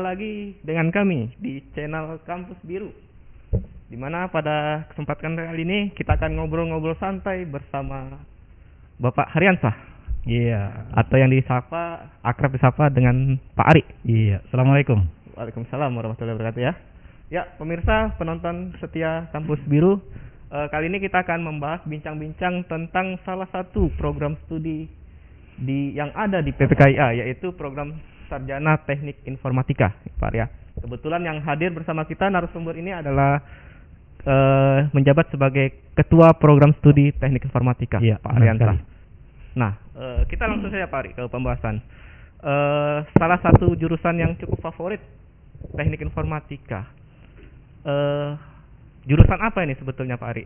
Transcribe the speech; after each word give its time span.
berjumpa 0.00 0.16
lagi 0.16 0.56
dengan 0.64 0.88
kami 0.88 1.28
di 1.36 1.60
channel 1.76 2.16
Kampus 2.24 2.56
Biru. 2.64 2.88
Di 3.92 3.98
mana 4.00 4.32
pada 4.32 4.88
kesempatan 4.88 5.36
kali 5.36 5.60
ini 5.60 5.78
kita 5.92 6.16
akan 6.16 6.40
ngobrol-ngobrol 6.40 6.96
santai 6.96 7.44
bersama 7.44 8.16
Bapak 8.96 9.28
Haryansah 9.36 9.76
Iya. 10.24 10.88
atau 10.96 11.16
yang 11.16 11.28
disapa 11.32 12.12
akrab 12.24 12.52
disapa 12.56 12.88
dengan 12.88 13.36
Pak 13.52 13.66
Ari. 13.76 13.84
Iya. 14.08 14.40
Assalamualaikum. 14.48 15.04
Waalaikumsalam 15.36 15.92
warahmatullahi 15.92 16.36
wabarakatuh 16.36 16.62
ya. 16.64 16.72
Ya, 17.30 17.42
pemirsa 17.60 18.16
penonton 18.16 18.72
setia 18.80 19.28
Kampus 19.36 19.60
Biru, 19.68 20.00
eh, 20.48 20.66
kali 20.72 20.88
ini 20.92 21.00
kita 21.00 21.24
akan 21.24 21.44
membahas 21.44 21.84
bincang-bincang 21.84 22.64
tentang 22.68 23.20
salah 23.24 23.48
satu 23.52 23.92
program 24.00 24.36
studi 24.44 24.88
di 25.60 25.92
yang 25.92 26.08
ada 26.16 26.40
di 26.40 26.56
PPKIA 26.56 27.20
yaitu 27.20 27.52
program 27.52 28.00
Sarjana 28.30 28.78
Teknik 28.86 29.26
Informatika, 29.26 29.90
Pak 30.22 30.32
ya. 30.32 30.46
Kebetulan 30.78 31.26
yang 31.26 31.42
hadir 31.42 31.74
bersama 31.74 32.06
kita 32.06 32.30
narasumber 32.30 32.78
ini 32.78 32.94
adalah 32.94 33.42
eh, 34.22 34.78
menjabat 34.94 35.34
sebagai 35.34 35.90
Ketua 35.98 36.32
Program 36.38 36.70
Studi 36.78 37.10
Teknik 37.10 37.44
Informatika, 37.44 37.98
Iya, 37.98 38.22
Pak 38.22 38.38
sekali. 38.38 38.78
Nah, 39.58 39.74
eh, 39.98 40.22
kita 40.30 40.46
langsung 40.46 40.70
saja 40.70 40.86
Pak 40.86 41.00
Ari 41.02 41.10
ke 41.18 41.22
pembahasan. 41.26 41.82
Eh, 42.40 42.98
salah 43.20 43.38
satu 43.44 43.76
jurusan 43.76 44.16
yang 44.16 44.32
cukup 44.40 44.64
favorit 44.64 45.02
teknik 45.76 46.00
informatika. 46.00 46.88
Eh, 47.84 48.30
jurusan 49.04 49.40
apa 49.44 49.60
ini 49.60 49.76
sebetulnya 49.76 50.16
Pak 50.16 50.30
Ari? 50.32 50.44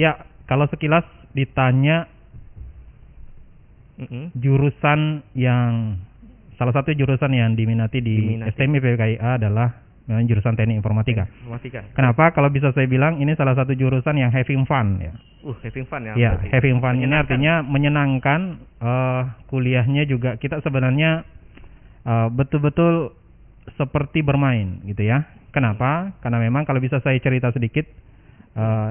Ya, 0.00 0.16
kalau 0.48 0.64
sekilas 0.72 1.04
ditanya 1.36 2.08
Mm-mm. 4.00 4.32
jurusan 4.32 5.24
yang 5.36 6.00
salah 6.56 6.72
satu 6.72 6.92
jurusan 6.92 7.32
yang 7.32 7.52
diminati 7.56 8.00
di 8.00 8.36
Diminati. 8.36 8.52
STMI 8.56 8.78
PPKIA 8.80 9.30
adalah 9.40 9.68
memang 10.06 10.24
jurusan 10.24 10.54
Teknik 10.56 10.80
Informatika. 10.80 11.28
Informatika. 11.28 11.80
Kenapa? 11.92 12.32
Kalau 12.32 12.48
bisa 12.48 12.72
saya 12.72 12.88
bilang 12.88 13.20
ini 13.20 13.36
salah 13.36 13.52
satu 13.58 13.76
jurusan 13.76 14.16
yang 14.16 14.32
having 14.32 14.64
fun 14.64 15.02
ya. 15.02 15.12
Uh, 15.44 15.54
having 15.62 15.86
fun 15.86 16.02
ya. 16.06 16.14
Ya, 16.16 16.30
berarti. 16.38 16.48
having 16.54 16.78
fun 16.80 16.94
ini 17.02 17.14
artinya 17.14 17.60
menyenangkan 17.62 18.40
eh, 18.80 19.22
kuliahnya 19.50 20.08
juga 20.08 20.40
kita 20.40 20.62
sebenarnya 20.64 21.26
eh, 22.06 22.28
betul-betul 22.32 23.12
seperti 23.74 24.22
bermain 24.22 24.80
gitu 24.86 25.04
ya. 25.04 25.26
Kenapa? 25.50 26.12
Karena 26.20 26.38
memang 26.38 26.68
kalau 26.68 26.78
bisa 26.78 27.02
saya 27.02 27.18
cerita 27.18 27.50
sedikit 27.50 27.84
eh, 28.54 28.90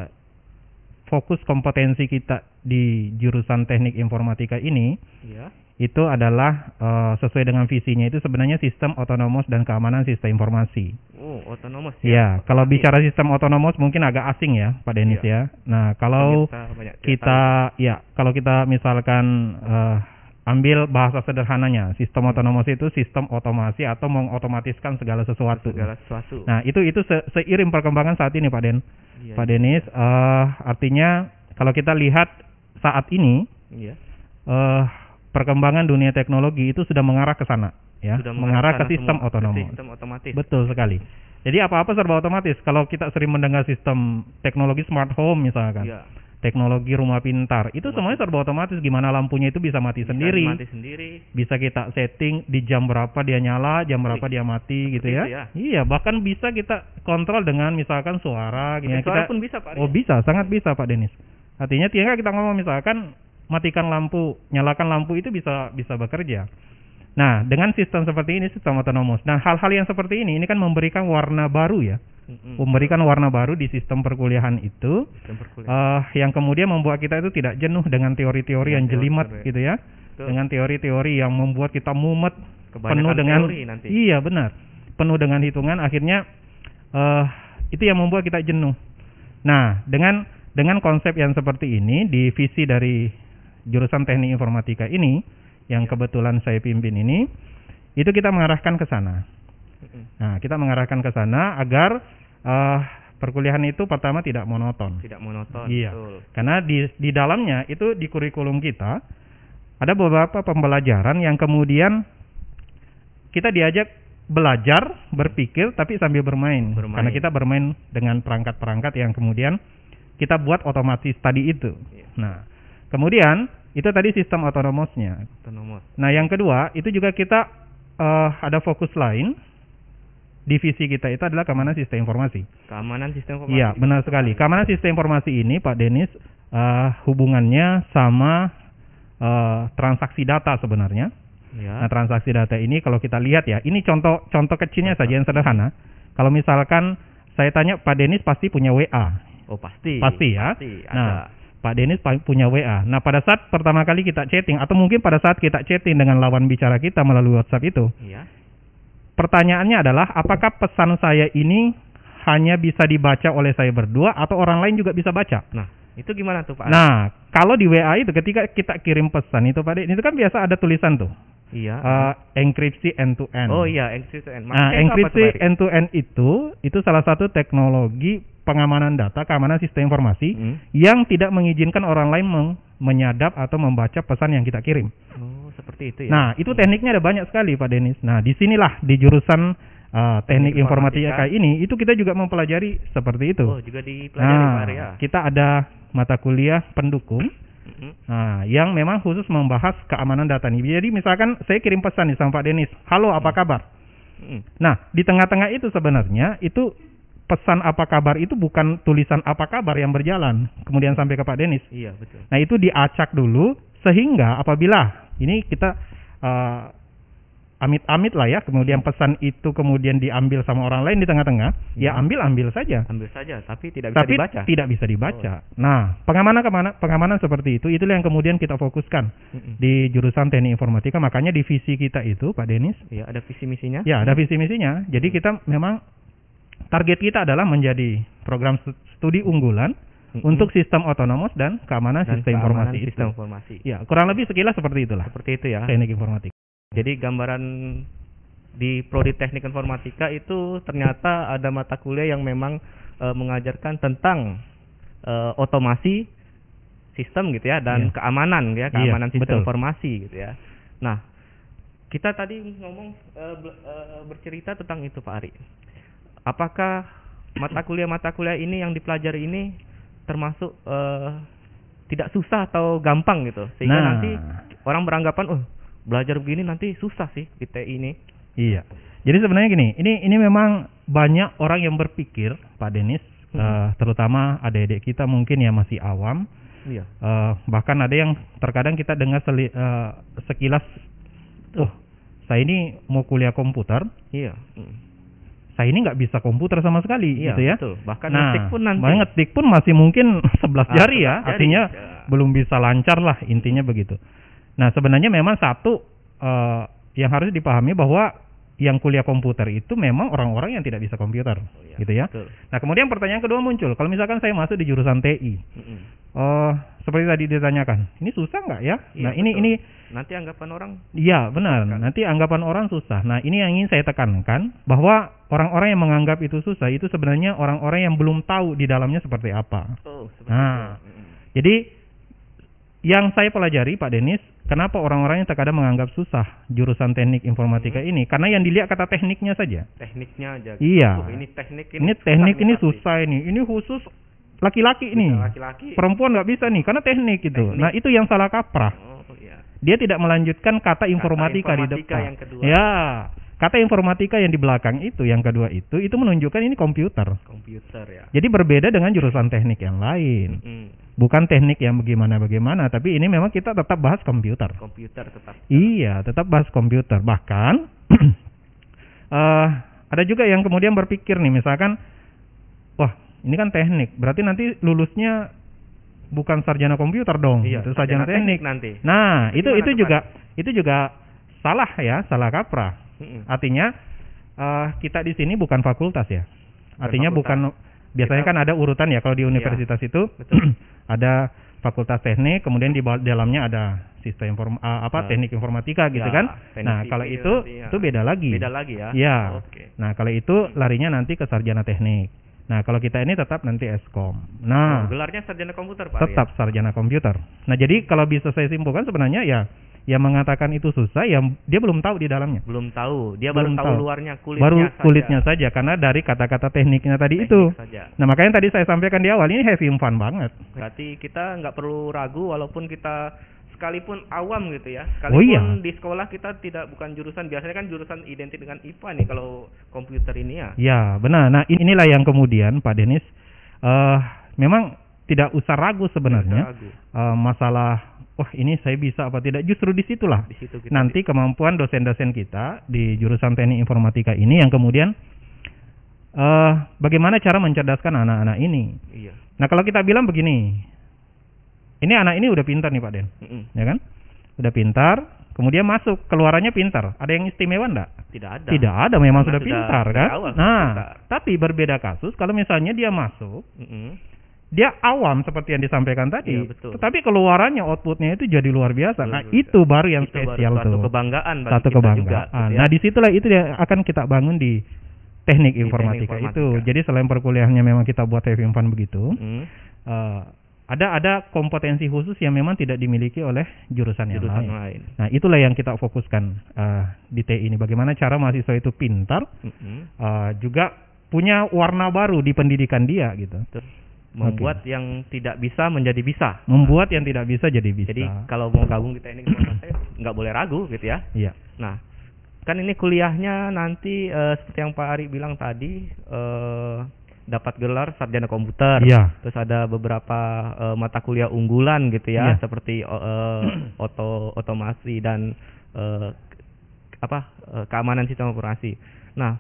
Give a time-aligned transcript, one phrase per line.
[1.06, 5.50] fokus kompetensi kita di jurusan teknik informatika ini Iya.
[5.78, 10.96] itu adalah eh, sesuai dengan visinya itu sebenarnya sistem otonomos dan keamanan sistem informasi.
[11.20, 12.72] Oh, otonomos Ya, kalau Otomatis.
[12.80, 15.50] bicara sistem otonomos mungkin agak asing ya, Pak Denis Iya.
[15.50, 15.64] ya.
[15.66, 17.40] Nah, kalau tidak kita
[17.76, 19.26] ya kalau kita misalkan
[19.62, 19.98] eh,
[20.46, 26.46] ambil bahasa sederhananya sistem otonomos itu sistem otomasi atau mengotomatiskan segala sesuatu segala sesuatu.
[26.46, 28.80] nah itu itu se- seiring perkembangan saat ini Pak Den
[29.16, 32.30] Iya, Pak Denis eh, artinya kalau kita lihat
[32.78, 33.98] saat ini Iya.
[34.46, 34.84] eh,
[35.32, 39.26] perkembangan dunia teknologi itu sudah mengarah ke sana ya Sudah mengarah ke sana sistem ke
[39.26, 40.32] otonomos Sistem otomatis.
[40.32, 40.98] Betul sekali.
[41.42, 42.58] Jadi apa-apa serba otomatis.
[42.62, 46.02] Kalau kita sering mendengar sistem teknologi smart home misalkan, Iya.
[46.46, 48.78] Teknologi rumah pintar, itu Rumah semuanya serba otomatis.
[48.78, 51.10] Gimana lampunya itu bisa mati Bisa sendiri, mati sendiri.
[51.34, 55.26] bisa kita setting di jam berapa dia nyala, jam berapa dia mati gitu ya.
[55.26, 55.44] ya.
[55.58, 58.78] Iya, bahkan bisa kita kontrol dengan misalkan suara.
[58.78, 59.82] Pakai ya, suara kita, pun bisa, Pak.
[59.82, 61.10] Oh bisa, sangat bisa Pak Denis.
[61.58, 63.18] Artinya tinggal kita ngomong misalkan
[63.50, 66.46] matikan lampu, nyalakan lampu itu bisa bisa bekerja.
[67.16, 69.24] Nah, dengan sistem seperti ini sistem otonomos.
[69.24, 71.98] Nah, hal-hal yang seperti ini ini kan memberikan warna baru ya.
[72.26, 72.58] Mm-mm.
[72.58, 75.70] Memberikan warna baru di sistem perkuliahan itu Sistem perkuliahan.
[75.70, 79.48] eh yang kemudian membuat kita itu tidak jenuh dengan teori-teori yang Dengan jelimet teori-teori.
[79.48, 79.76] gitu ya.
[79.78, 80.26] Betul.
[80.34, 82.34] Dengan teori-teori yang membuat kita mumet
[82.74, 83.88] Kebanyakan penuh dengan teori nanti.
[83.88, 84.50] Iya, benar.
[84.96, 86.18] Penuh dengan hitungan akhirnya
[86.92, 87.26] eh
[87.70, 88.74] itu yang membuat kita jenuh.
[89.44, 90.26] Nah, dengan
[90.56, 93.12] dengan konsep yang seperti ini di visi dari
[93.66, 95.22] jurusan Teknik Informatika ini
[95.68, 95.90] yang Ya.
[95.90, 97.28] kebetulan saya pimpin ini
[97.94, 99.26] itu kita mengarahkan ke sana.
[100.20, 102.02] Nah, kita mengarahkan ke sana agar
[102.46, 102.82] eh
[103.20, 105.00] perkuliahan itu pertama tidak monoton.
[105.02, 105.66] Tidak monoton.
[105.72, 105.92] Iya.
[105.92, 106.16] Betul.
[106.36, 109.02] Karena di di dalamnya itu di kurikulum kita
[109.76, 112.04] ada beberapa pembelajaran yang kemudian
[113.36, 113.92] kita diajak
[114.26, 116.74] belajar, berpikir tapi sambil bermain.
[116.74, 116.98] Bermain.
[117.02, 119.60] Karena kita bermain dengan perangkat-perangkat yang kemudian
[120.16, 121.76] kita buat otomatis tadi itu.
[121.92, 122.08] Iya.
[122.16, 122.38] Nah,
[122.90, 125.28] kemudian itu tadi sistem otonomosnya.
[125.44, 125.84] Otonomos.
[126.00, 127.52] Nah, yang kedua itu juga kita
[128.00, 129.36] eh, ada fokus lain
[130.46, 132.46] divisi kita itu adalah keamanan sistem informasi.
[132.70, 133.58] Keamanan sistem informasi.
[133.58, 134.32] Iya, benar sekali.
[134.38, 136.10] Keamanan sistem informasi ini, Pak Denis,
[136.54, 138.64] eh, hubungannya sama
[139.16, 141.08] eh, transaksi data sebenarnya.
[141.56, 141.82] Ya.
[141.82, 145.72] Nah, transaksi data ini kalau kita lihat ya, ini contoh contoh kecilnya saja yang sederhana.
[146.20, 147.00] Kalau misalkan
[147.40, 149.06] saya tanya Pak Denis pasti punya WA.
[149.48, 150.04] Oh, pasti.
[150.04, 150.52] Pasti ya.
[150.52, 150.96] Pasti ada.
[151.00, 151.24] Nah,
[151.64, 152.86] Pak Denis punya WA.
[152.86, 156.46] Nah, pada saat pertama kali kita chatting atau mungkin pada saat kita chatting dengan lawan
[156.46, 158.22] bicara kita melalui WhatsApp itu, Iya.
[159.16, 161.74] Pertanyaannya adalah apakah pesan saya ini
[162.26, 165.46] hanya bisa dibaca oleh saya berdua atau orang lain juga bisa baca?
[165.52, 166.68] Nah, itu gimana tuh, Pak?
[166.68, 170.56] Nah, kalau di WA itu ketika kita kirim pesan itu Pak itu kan biasa ada
[170.56, 171.12] tulisan tuh.
[171.54, 171.78] iya.
[171.78, 173.54] eh, enkripsi end to end.
[173.54, 174.50] oh iya, enkripsi end.
[174.50, 176.30] Nah, Maksudnya apa enkripsi end to end itu
[176.60, 180.56] itu salah satu teknologi pengamanan data, keamanan sistem informasi Hmm.
[180.72, 184.92] yang tidak mengizinkan orang lain meng- menyadap atau membaca pesan yang kita kirim.
[185.16, 186.12] Oh, seperti itu ya.
[186.12, 187.98] Nah, itu tekniknya ada banyak sekali Pak Denis.
[188.04, 189.56] Nah, di sinilah di jurusan
[189.96, 191.36] uh, teknik Teknik informatika informatika.
[191.36, 193.46] ini itu kita juga mempelajari seperti itu.
[193.48, 194.88] Oh, juga dipelajari Pak Nah, ya.
[195.00, 195.48] kita ada
[195.96, 197.26] mata kuliah pendukung
[197.66, 197.92] Mhm.
[198.06, 200.78] Nah, yang memang khusus membahas keamanan data nih.
[200.78, 203.66] Jadi misalkan saya kirim pesan nih sama Pak Denis, halo apa kabar?
[204.22, 204.62] Mhm.
[204.62, 206.72] Nah, di tengah-tengah itu sebenarnya itu
[207.26, 211.64] pesan apa kabar itu bukan tulisan apa kabar yang berjalan kemudian sampai ke Pak Denis.
[211.74, 212.22] Iya, betul.
[212.30, 215.70] Nah, itu diacak dulu sehingga apabila ini kita
[216.20, 216.64] eh,
[217.56, 221.92] amit-amit lah ya, kemudian pesan itu kemudian diambil sama orang lain di tengah-tengah, ya Ya.
[221.96, 222.84] ambil ambil saja.
[222.86, 224.40] Ambil saja, tapi tidak bisa Tapi dibaca.
[224.44, 224.46] Oh.
[224.46, 225.34] tidak bisa dibaca.
[225.56, 229.54] Nah, pengamanan ke mana, pengamanan seperti itu, itulah yang kemudian kita fokuskan Mm-mm.
[229.56, 231.00] di jurusan teknik informatika.
[231.00, 233.88] Makanya divisi kita itu, Pak Denis, Ya, ada visi misinya.
[233.88, 234.84] ya ada visi misinya.
[234.92, 235.80] Jadi kita memang
[236.68, 239.72] target kita adalah menjadi program stu- studi unggulan
[240.22, 243.12] Untuk sistem otonomos dan keamanan Dan sistem keamanan informasi sistem itu.
[243.12, 243.56] informasi.
[243.64, 245.66] Ya, kurang lebih sekilas seperti itulah Seperti itu ya.
[245.66, 246.36] teknik informatika.
[246.72, 247.44] Jadi gambaran
[248.56, 252.64] di prodi teknik informatika itu ternyata ada mata kuliah yang memang
[252.96, 254.40] eh, mengajarkan tentang
[255.04, 256.08] eh, otomasi
[256.96, 257.94] sistem gitu ya dan Iya.
[257.94, 259.44] keamanan ya, keamanan Iya, sistem betul.
[259.44, 260.32] informasi gitu ya.
[260.80, 261.04] Nah,
[261.88, 265.32] kita tadi ngomong be- eh, bercerita tentang itu Pak Ari.
[266.24, 266.88] Apakah
[267.36, 269.54] mata kuliah-mata kuliah ini yang dipelajari ini
[270.06, 271.10] termasuk eh,
[271.86, 273.86] tidak susah atau gampang gitu sehingga Nah.
[273.94, 274.12] nanti
[274.64, 275.42] orang beranggapan oh
[275.84, 277.92] belajar begini nanti susah sih di TI ini
[278.36, 278.68] Iya.
[279.06, 283.00] Jadi sebenarnya gini, ini ini memang banyak orang yang berpikir, Pak Denis,
[283.32, 283.40] Hmm.
[283.40, 286.28] eh, terutama adik-adik kita mungkin yang masih awam,
[286.66, 289.90] iya eh, bahkan ada yang terkadang kita dengar seli- eh,
[290.26, 290.66] sekilas,
[291.56, 291.72] oh,
[292.26, 294.36] saya ini mau kuliah komputer, iya.
[295.56, 297.56] Saya ini nggak bisa komputer sama sekali, iya gitu ya.
[297.56, 300.06] betul bahkan nah, ngetik pun nanti bahkan ngetik pun masih mungkin
[300.44, 301.88] 11 Ah, jari 11 ya, jari, artinya ya.
[302.12, 303.96] belum bisa lancar lah intinya begitu.
[304.60, 305.80] Nah sebenarnya memang satu
[306.20, 306.64] eh,
[306.96, 308.25] yang harus dipahami bahwa
[308.56, 312.06] yang kuliah komputer itu memang orang-orang yang tidak bisa komputer, Oh, iya, gitu ya.
[312.08, 312.28] betul.
[312.50, 315.80] Nah kemudian pertanyaan kedua muncul, kalau misalkan saya masuk di jurusan TI, Mm-mm.
[316.16, 318.78] eh seperti tadi ditanyakan, ini susah nggak ya?
[318.96, 319.42] Iya, nah ini betul.
[319.44, 319.52] ini
[319.86, 321.68] nanti anggapan orang Iya benar.
[321.68, 323.02] Nanti anggapan orang susah.
[323.02, 327.90] Nah ini yang ingin saya tekankan bahwa orang-orang yang menganggap itu susah itu sebenarnya orang-orang
[327.90, 329.76] yang belum tahu di dalamnya seperti apa.
[329.84, 330.80] oh seperti Nah.
[330.80, 331.02] itu.
[331.36, 331.56] Jadi
[332.86, 337.90] yang saya pelajari Pak Denis, kenapa orang-orang yang terkadang menganggap susah jurusan teknik informatika Hmm.
[337.90, 338.04] ini?
[338.06, 339.66] Karena yang dilihat kata tekniknya saja.
[339.76, 340.92] tekniknya aja Iya.
[340.98, 343.26] Oh, ini teknik Ini teknik nih ini susah ini.
[343.26, 343.82] Ini khusus
[344.38, 345.10] laki-laki ini.
[345.12, 347.34] laki-laki Perempuan nggak bisa nih karena teknik itu.
[347.34, 347.58] Teknik.
[347.58, 348.74] Nah itu yang salah kaprah.
[348.76, 352.06] oh iya Dia tidak melanjutkan kata informatika, di informatika depan.
[352.06, 352.42] yang kedua.
[352.44, 352.68] Ya,
[353.36, 357.18] kata informatika yang di belakang itu, yang kedua itu, itu menunjukkan ini komputer.
[357.24, 360.38] komputer ya Jadi berbeda dengan jurusan teknik yang lain.
[360.40, 360.68] Mm.
[360.96, 364.48] Bukan teknik yang bagaimana-bagaimana, tapi ini memang kita tetap bahas komputer.
[364.56, 367.04] komputer tetap Iya, tetap bahas komputer.
[367.04, 367.54] Bahkan
[369.20, 369.48] eh
[369.92, 371.76] ada juga yang kemudian berpikir nih, misalkan,
[372.80, 372.96] wah
[373.28, 375.36] ini kan teknik, berarti nanti lulusnya
[376.16, 378.40] bukan sarjana komputer dong, iya itu sarjana, teknik.
[378.40, 380.08] nanti Nah, Itu itu itu juga
[380.40, 380.96] itu juga
[381.44, 382.72] salah ya, salah kaprah.
[383.04, 383.28] Mm-mm.
[383.28, 383.76] Artinya
[384.40, 386.24] eh, kita di sini bukan fakultas ya.
[386.80, 387.52] Artinya bukan
[387.96, 390.54] biasanya Kita- kan ada urutan ya kalau di universitas itu betul.
[390.94, 393.64] ada fakultas teknik, kemudian di dalamnya ada
[394.06, 396.26] sistem inform eh, apa Eh, teknik informatika gitu ya, kan.
[396.62, 397.68] Nah, kalau itu nanti ya.
[397.74, 398.32] itu beda lagi.
[398.32, 399.18] beda lagi ya Iya.
[399.40, 402.14] oke Nah, kalau itu larinya nanti ke sarjana teknik.
[402.46, 404.22] Nah, kalau kita ini tetap nanti Eskom.
[404.46, 407.18] Nah, Oh, gelarnya sarjana komputer pak tetap sarjana komputer.
[407.50, 409.50] Nah, jadi kalau bisa saya simpulkan sebenarnya ya
[409.86, 412.42] yang mengatakan itu susah ya dia belum tahu di dalamnya.
[412.42, 413.78] belum tahu dia Belum baru tahu tahu.
[413.80, 414.82] luarnya kulitnya Baru saja.
[414.82, 417.42] kulitnya saja karena dari kata-kata tekniknya tadi Teknik itu.
[417.54, 417.82] saja.
[417.96, 420.34] Nah, makanya tadi saya sampaikan di awal ini having fun banget.
[420.52, 423.14] berarti kita nggak perlu ragu walaupun kita
[423.52, 425.40] sekalipun awam gitu ya Oh, iya.
[425.40, 429.30] sekalipun di sekolah kita tidak bukan jurusan biasanya kan jurusan identik dengan IPA nih kalau
[429.70, 431.30] komputer ini ya Ya, benar.
[431.30, 433.06] Nah, in- inilah yang kemudian Pak Denis
[433.62, 434.00] eh
[434.36, 434.76] memang
[435.06, 436.68] tidak usah ragu sebenarnya ragu.
[436.70, 437.74] eh, masalah
[438.16, 439.44] wah ini saya bisa apa tidak.
[439.46, 444.40] Justru di situlah di situ kita nanti kemampuan dosen-dosen kita di jurusan teknik informatika ini
[444.42, 444.96] yang kemudian
[446.16, 448.64] eh bagaimana cara mencerdaskan anak-anak ini.
[448.96, 450.64] iya Nah, kalau kita bilang begini,
[451.84, 453.52] ini anak ini udah pintar nih Pak Den, Mm-mm.
[453.52, 453.78] ya kan?
[454.40, 454.96] Udah pintar,
[455.36, 456.96] kemudian masuk, keluarannya pintar.
[456.96, 457.92] Ada yang istimewa enggak?
[458.16, 460.10] tidak ada Tidak ada, memang Karena sudah sudah pintar kan?
[460.16, 460.96] awal nah, pintar.
[461.12, 464.00] tapi berbeda kasus kalau misalnya dia masuk, Mm-mm.
[464.56, 466.72] Dia awam seperti yang disampaikan tadi, Iya, betul.
[466.80, 469.04] tetapi keluarannya outputnya itu jadi luar biasa.
[469.04, 469.36] Luar nah, biasa.
[469.36, 470.82] itu baru yang Itu baru spesial suatu tuh.
[470.88, 472.00] kebanggaan bagi Satu kita kebanggaan.
[472.00, 472.56] juga gitu ya.
[472.56, 474.72] Nah, di situlah itu yang akan kita bangun di teknik
[475.20, 476.24] Di teknik informatika, itu.
[476.24, 476.66] informatika.
[476.66, 479.44] Jadi selain perkuliahannya memang kita buat having fun begitu, Mm.
[479.84, 480.22] eh,
[480.66, 484.50] ada ada kompetensi khusus yang memang tidak dimiliki oleh jurusan, yang jurusan lain.
[484.50, 487.56] lain Nah, itulah yang kita fokuskan eh, di TI ini.
[487.56, 489.78] Bagaimana cara mahasiswa itu pintar, Mm-mm.
[489.96, 490.74] eh, juga
[491.06, 493.38] punya warna baru di pendidikan dia gitu.
[493.48, 493.66] Terus
[494.16, 497.92] membuat yang tidak bisa menjadi bisa Membuat yang tidak bisa jadi bisa.
[497.92, 501.32] jadi kalau mau gabung di teknik informatika nggak boleh ragu gitu ya Iya.
[501.56, 501.76] Nah,
[502.42, 506.78] kan ini kuliahnya nanti eh, seperti yang Pak Ari bilang tadi eh,
[507.26, 508.80] dapat gelar sarjana komputer.
[508.82, 509.10] Iya.
[509.20, 510.20] Terus ada beberapa
[510.54, 512.40] eh, mata kuliah unggulan gitu ya, Iya.
[512.40, 513.44] seperti eh,
[513.82, 515.34] oto otomasi dan
[515.72, 516.10] eh,
[516.98, 517.20] apa
[517.52, 518.76] eh, keamanan sistem operasi.
[519.16, 519.40] Nah,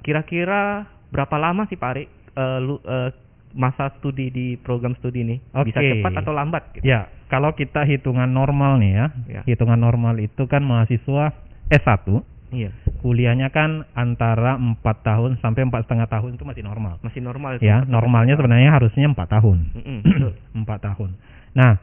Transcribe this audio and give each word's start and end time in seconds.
kira-kira 0.00 0.84
berapa 1.08 1.36
lama 1.36 1.64
sih 1.66 1.76
Pak 1.76 1.90
Ari 1.90 2.04
eh, 2.34 2.58
lu- 2.60 2.82
eh, 2.82 3.10
masa 3.56 3.88
studi 3.96 4.28
di 4.28 4.46
program 4.54 4.92
studi 4.94 5.24
ini? 5.24 5.36
Bisa 5.64 5.80
Oke. 5.80 5.88
cepat 5.98 6.12
atau 6.20 6.32
lambat? 6.32 6.62
Gitu? 6.76 6.84
Ya, 6.84 7.08
kalau 7.26 7.50
kita 7.52 7.82
hitungan 7.82 8.28
normal 8.28 8.76
nih 8.78 8.92
ya, 8.92 9.06
Ya. 9.26 9.42
hitungan 9.42 9.80
normal 9.80 10.20
itu 10.20 10.44
kan 10.44 10.60
mahasiswa 10.60 11.32
S1, 11.66 12.22
Iya, 12.46 12.70
kuliahnya 13.02 13.50
kan 13.50 13.90
antara 13.90 14.54
empat 14.54 15.02
tahun 15.02 15.34
sampai 15.42 15.66
empat 15.66 15.90
setengah 15.90 16.06
tahun 16.06 16.38
itu 16.38 16.46
masih 16.46 16.62
normal. 16.62 17.02
masih 17.02 17.18
normal 17.18 17.58
itu. 17.58 17.66
Ya, 17.66 17.82
normalnya 17.82 18.38
sebenarnya 18.38 18.70
harusnya 18.70 19.10
empat 19.10 19.34
tahun. 19.34 19.58
Empat 20.62 20.78
tahun. 20.78 21.18
Nah, 21.58 21.74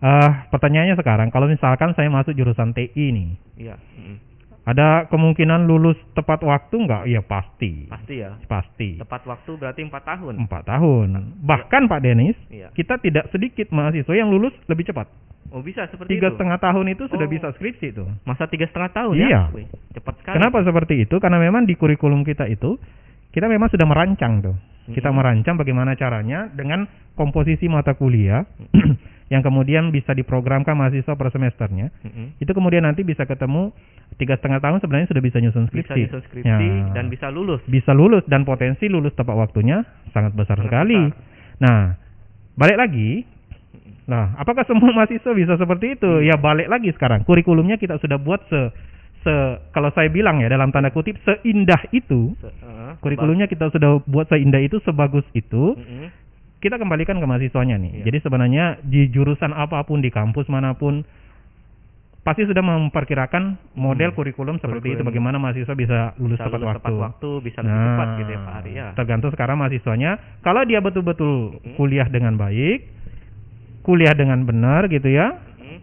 eh 0.00 0.30
pertanyaannya 0.48 0.96
sekarang, 0.96 1.28
kalau 1.28 1.44
misalkan 1.44 1.92
saya 1.92 2.08
masuk 2.08 2.32
jurusan 2.32 2.72
TI 2.72 3.12
nih, 3.12 3.30
Iya, 3.60 3.76
mm-mm. 3.76 4.16
Ada 4.60 5.08
kemungkinan 5.08 5.64
lulus 5.64 5.96
tepat 6.12 6.44
waktu 6.44 6.76
nggak? 6.84 7.02
Ya 7.08 7.24
pasti, 7.24 7.88
pasti 7.88 8.20
ya. 8.20 8.36
pasti. 8.44 9.00
Tepat 9.00 9.24
waktu 9.24 9.50
berarti 9.56 9.80
empat 9.82 10.02
tahun. 10.04 10.34
Empat 10.44 10.62
tahun. 10.68 11.08
Bahkan 11.40 11.82
Pak 11.88 12.00
Denis, 12.00 12.36
Iya. 12.46 12.68
kita 12.70 13.00
tidak 13.00 13.32
sedikit 13.32 13.72
mahasiswa 13.72 14.12
yang 14.12 14.28
lulus 14.28 14.52
lebih 14.66 14.84
cepat. 14.84 15.08
Oh 15.50 15.58
bisa 15.60 15.82
seperti 15.88 16.14
Tiga 16.14 16.30
itu. 16.30 16.38
setengah 16.38 16.60
tahun 16.60 16.86
itu 16.92 17.08
sudah 17.08 17.26
Oh. 17.26 17.32
bisa 17.32 17.50
skripsi 17.50 17.86
itu. 17.90 18.04
Masa 18.22 18.46
tiga 18.46 18.68
setengah 18.68 18.92
tahun 18.92 19.14
Iya. 19.18 19.26
ya? 19.26 19.42
Wih, 19.50 19.66
cepat 19.90 20.14
sekali. 20.22 20.34
Kenapa 20.38 20.58
seperti 20.62 20.94
itu? 21.02 21.16
Karena 21.18 21.40
memang 21.40 21.66
di 21.66 21.74
kurikulum 21.74 22.22
kita 22.22 22.46
itu 22.46 22.78
kita 23.30 23.48
memang 23.48 23.66
sudah 23.66 23.82
merancang 23.82 24.38
tuh. 24.40 24.54
Kita 24.90 25.08
Mm-mm. 25.08 25.18
merancang 25.18 25.54
bagaimana 25.54 25.94
caranya 25.94 26.46
dengan 26.50 26.86
komposisi 27.14 27.66
mata 27.66 27.94
kuliah 27.94 28.42
yang 29.30 29.40
kemudian 29.40 29.88
bisa 29.88 30.10
diprogramkan 30.10 30.74
mahasiswa 30.74 31.14
per 31.14 31.30
semesternya. 31.30 31.94
Mm-mm. 32.02 32.34
Itu 32.36 32.50
kemudian 32.50 32.82
nanti 32.82 33.00
bisa 33.00 33.22
ketemu 33.22 33.70
tiga 34.14 34.34
setengah 34.34 34.58
tahun 34.58 34.78
sebenarnya 34.78 35.06
sudah 35.06 35.22
bisa 35.22 35.38
nyusun 35.38 35.64
Bisa 35.64 35.86
skripsi. 35.86 36.00
nyusun 36.04 36.22
skripsi 36.26 36.66
Ya. 36.66 36.90
dan 36.92 37.06
bisa 37.06 37.30
lulus. 37.30 37.62
bisa 37.64 37.90
lulus 37.90 38.26
dan 38.26 38.42
potensi 38.42 38.84
lulus 38.84 39.14
tepat 39.14 39.38
waktunya 39.38 39.86
sangat 40.10 40.34
besar 40.34 40.58
Sangat 40.58 40.66
sekali. 40.66 40.98
besar. 41.08 41.22
Nah, 41.60 41.80
balik 42.54 42.76
lagi. 42.76 43.10
Nah, 44.04 44.34
apakah 44.34 44.66
semua 44.66 44.90
mahasiswa 44.96 45.30
bisa 45.30 45.54
seperti 45.54 45.94
itu? 45.94 46.10
Ya 46.20 46.34
balik 46.34 46.66
lagi 46.66 46.90
sekarang. 46.90 47.22
Kurikulumnya 47.22 47.78
kita 47.78 47.96
sudah 47.96 48.18
buat 48.18 48.42
se 48.46 48.60
se 49.20 49.34
kalau 49.70 49.92
saya 49.92 50.08
bilang 50.08 50.40
ya 50.40 50.48
dalam 50.48 50.74
tanda 50.74 50.90
kutip 50.90 51.14
seindah 51.22 51.78
itu. 51.90 52.34
Se- 52.36 52.50
eh, 52.50 52.92
Kurikulumnya 52.98 53.46
kita 53.46 53.70
sudah 53.70 54.02
buat 54.02 54.26
seindah 54.26 54.58
itu, 54.58 54.82
sebagus 54.82 55.22
itu. 55.30 55.78
Mm-mm. 55.78 56.10
Kita 56.60 56.76
kembalikan 56.76 57.16
ke 57.16 57.24
mahasiswanya 57.24 57.74
nih. 57.74 57.92
Iya. 57.94 58.04
Jadi 58.06 58.18
sebenarnya 58.20 58.64
di 58.82 59.08
jurusan 59.08 59.50
apa 59.50 59.80
pun 59.82 59.98
di 59.98 60.08
kampus 60.08 60.44
mana 60.46 60.72
pun 60.72 61.00
pasti 62.20 62.44
sudah 62.44 62.60
memperkirakan 62.60 63.42
model 63.74 64.12
Hmm. 64.12 64.18
kurikulum 64.18 64.56
seperti 64.56 64.92
itu 64.92 65.00
Kurikulum. 65.00 65.08
bagaimana 65.08 65.36
mahasiswa 65.38 65.72
bisa 65.72 65.98
lulus 66.16 66.36
Bisa 66.36 66.46
tepat 66.46 66.52
lulus 66.54 66.68
waktu. 66.68 66.78
tepat 66.78 66.94
waktu, 67.00 67.30
bisa 67.40 67.58
lebih 67.58 67.80
cepat 67.80 68.08
gitu 68.14 68.30
ya 68.30 68.38
Pak 68.38 68.54
Ari 68.54 68.70
ya. 68.70 68.82
Nah, 68.82 68.92
Tergantung 68.94 69.30
sekarang 69.30 69.56
mahasiswanya. 69.56 70.10
Kalau 70.38 70.62
dia 70.62 70.78
betul-betul 70.78 71.34
Mm-mm. 71.56 71.74
kuliah 71.74 72.04
dengan 72.06 72.36
baik, 72.36 72.78
kuliah 73.80 74.12
dengan 74.12 74.44
benar 74.44 74.84
gitu 74.86 75.08
ya, 75.08 75.32
Mm-mm. 75.32 75.78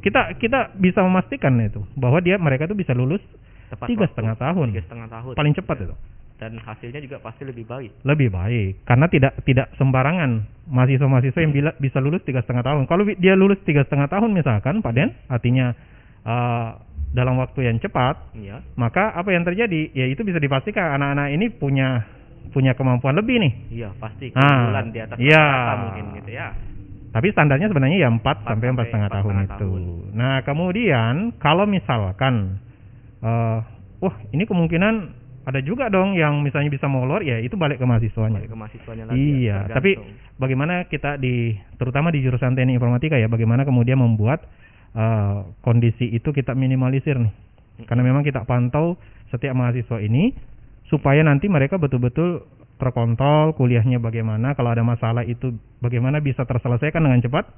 kita 0.00 0.20
kita 0.34 0.72
bisa 0.74 1.04
memastikan 1.04 1.52
itu 1.60 1.84
bahwa 1.94 2.16
dia 2.18 2.40
mereka 2.40 2.64
tuh 2.64 2.74
bisa 2.74 2.90
lulus 2.90 3.20
Tepat 3.68 3.84
tiga 3.86 4.08
setengah 4.08 4.32
tahun, 4.34 4.72
Tiga 4.72 4.82
setengah 4.82 5.08
tahun. 5.12 5.32
paling 5.36 5.52
cepat 5.52 5.76
itu, 5.82 5.94
Dan 6.38 6.54
hasilnya 6.54 7.02
juga 7.02 7.18
pasti 7.18 7.42
lebih 7.42 7.66
baik. 7.66 8.06
lebih 8.06 8.30
baik 8.30 8.86
karena 8.86 9.10
tidak 9.10 9.42
tidak 9.42 9.74
sembarangan 9.74 10.46
mahasiswa-mahasiswa 10.70 11.40
yang 11.42 11.50
bila, 11.50 11.70
bisa 11.76 11.98
lulus 11.98 12.22
tiga 12.22 12.38
setengah 12.46 12.62
tahun. 12.62 12.86
Kalau 12.86 13.02
dia 13.18 13.34
lulus 13.34 13.58
tiga 13.66 13.82
setengah 13.82 14.06
tahun 14.06 14.30
misalkan, 14.30 14.78
Pak 14.78 14.92
Den, 14.94 15.10
artinya 15.26 15.74
eh, 16.22 16.68
dalam 17.10 17.40
waktu 17.42 17.66
yang 17.66 17.82
cepat, 17.82 18.36
Iya. 18.38 18.62
maka 18.76 19.16
apa 19.16 19.34
yang 19.34 19.42
terjadi? 19.42 19.90
Ya 19.96 20.06
itu 20.06 20.22
bisa 20.22 20.38
dipastikan 20.38 20.94
anak-anak 20.94 21.34
ini 21.34 21.50
punya 21.50 22.06
punya 22.48 22.72
kemampuan 22.72 23.18
lebih 23.18 23.42
nih. 23.42 23.52
Iya, 23.74 23.90
pasti 23.98 24.30
Ah, 24.32 24.40
keunggulan 24.40 24.86
di 24.94 24.98
atas 25.02 25.16
rata-rata 25.18 25.74
mungkin 25.84 26.04
gitu 26.22 26.30
ya. 26.32 26.48
Tapi 27.08 27.26
standarnya 27.32 27.66
sebenarnya 27.66 27.98
ya 27.98 28.08
4 28.08 28.14
Empat 28.14 28.36
sampai 28.46 28.46
sampai 28.46 28.70
empat 28.70 28.86
setengah 28.86 29.10
tahun 29.10 29.34
itu. 29.34 29.50
tahun. 29.58 29.82
Nah 30.14 30.36
kemudian 30.46 31.12
kalau 31.40 31.64
misalkan, 31.66 32.34
eh 33.24 33.58
wah 33.98 34.14
ini 34.30 34.44
kemungkinan 34.46 34.94
ada 35.48 35.64
juga 35.64 35.88
dong 35.88 36.12
yang 36.12 36.44
misalnya 36.44 36.68
bisa 36.68 36.84
molor, 36.92 37.24
ya 37.24 37.40
itu 37.40 37.56
balik 37.56 37.80
ke 37.80 37.86
mahasiswanya. 37.88 38.44
Balik 38.44 38.52
ke 38.52 38.58
mahasiswanya 38.60 39.04
lagi. 39.08 39.16
ya, 39.16 39.24
Iya, 39.24 39.56
tapi 39.72 39.90
tergantung. 39.96 40.36
bagaimana 40.36 40.74
kita 40.92 41.16
di 41.16 41.56
terutama 41.80 42.12
di 42.12 42.20
jurusan 42.20 42.52
teknik 42.52 42.76
informatika 42.76 43.16
ya, 43.16 43.32
bagaimana 43.32 43.64
kemudian 43.64 43.96
membuat 43.96 44.44
eh, 44.92 45.36
kondisi 45.64 46.12
itu 46.12 46.36
kita 46.36 46.52
minimalisir 46.52 47.16
nih. 47.16 47.32
Karena 47.88 48.04
memang 48.04 48.28
kita 48.28 48.44
pantau 48.44 49.00
setiap 49.32 49.56
mahasiswa 49.56 49.96
ini 50.04 50.36
supaya 50.92 51.24
nanti 51.24 51.48
mereka 51.48 51.80
betul-betul 51.80 52.44
terkontrol 52.76 53.56
kuliahnya 53.56 53.98
bagaimana, 53.98 54.52
kalau 54.52 54.70
ada 54.70 54.84
masalah 54.84 55.24
itu 55.24 55.56
bagaimana 55.80 56.20
bisa 56.20 56.44
terselesaikan 56.44 57.00
dengan 57.02 57.24
cepat. 57.24 57.48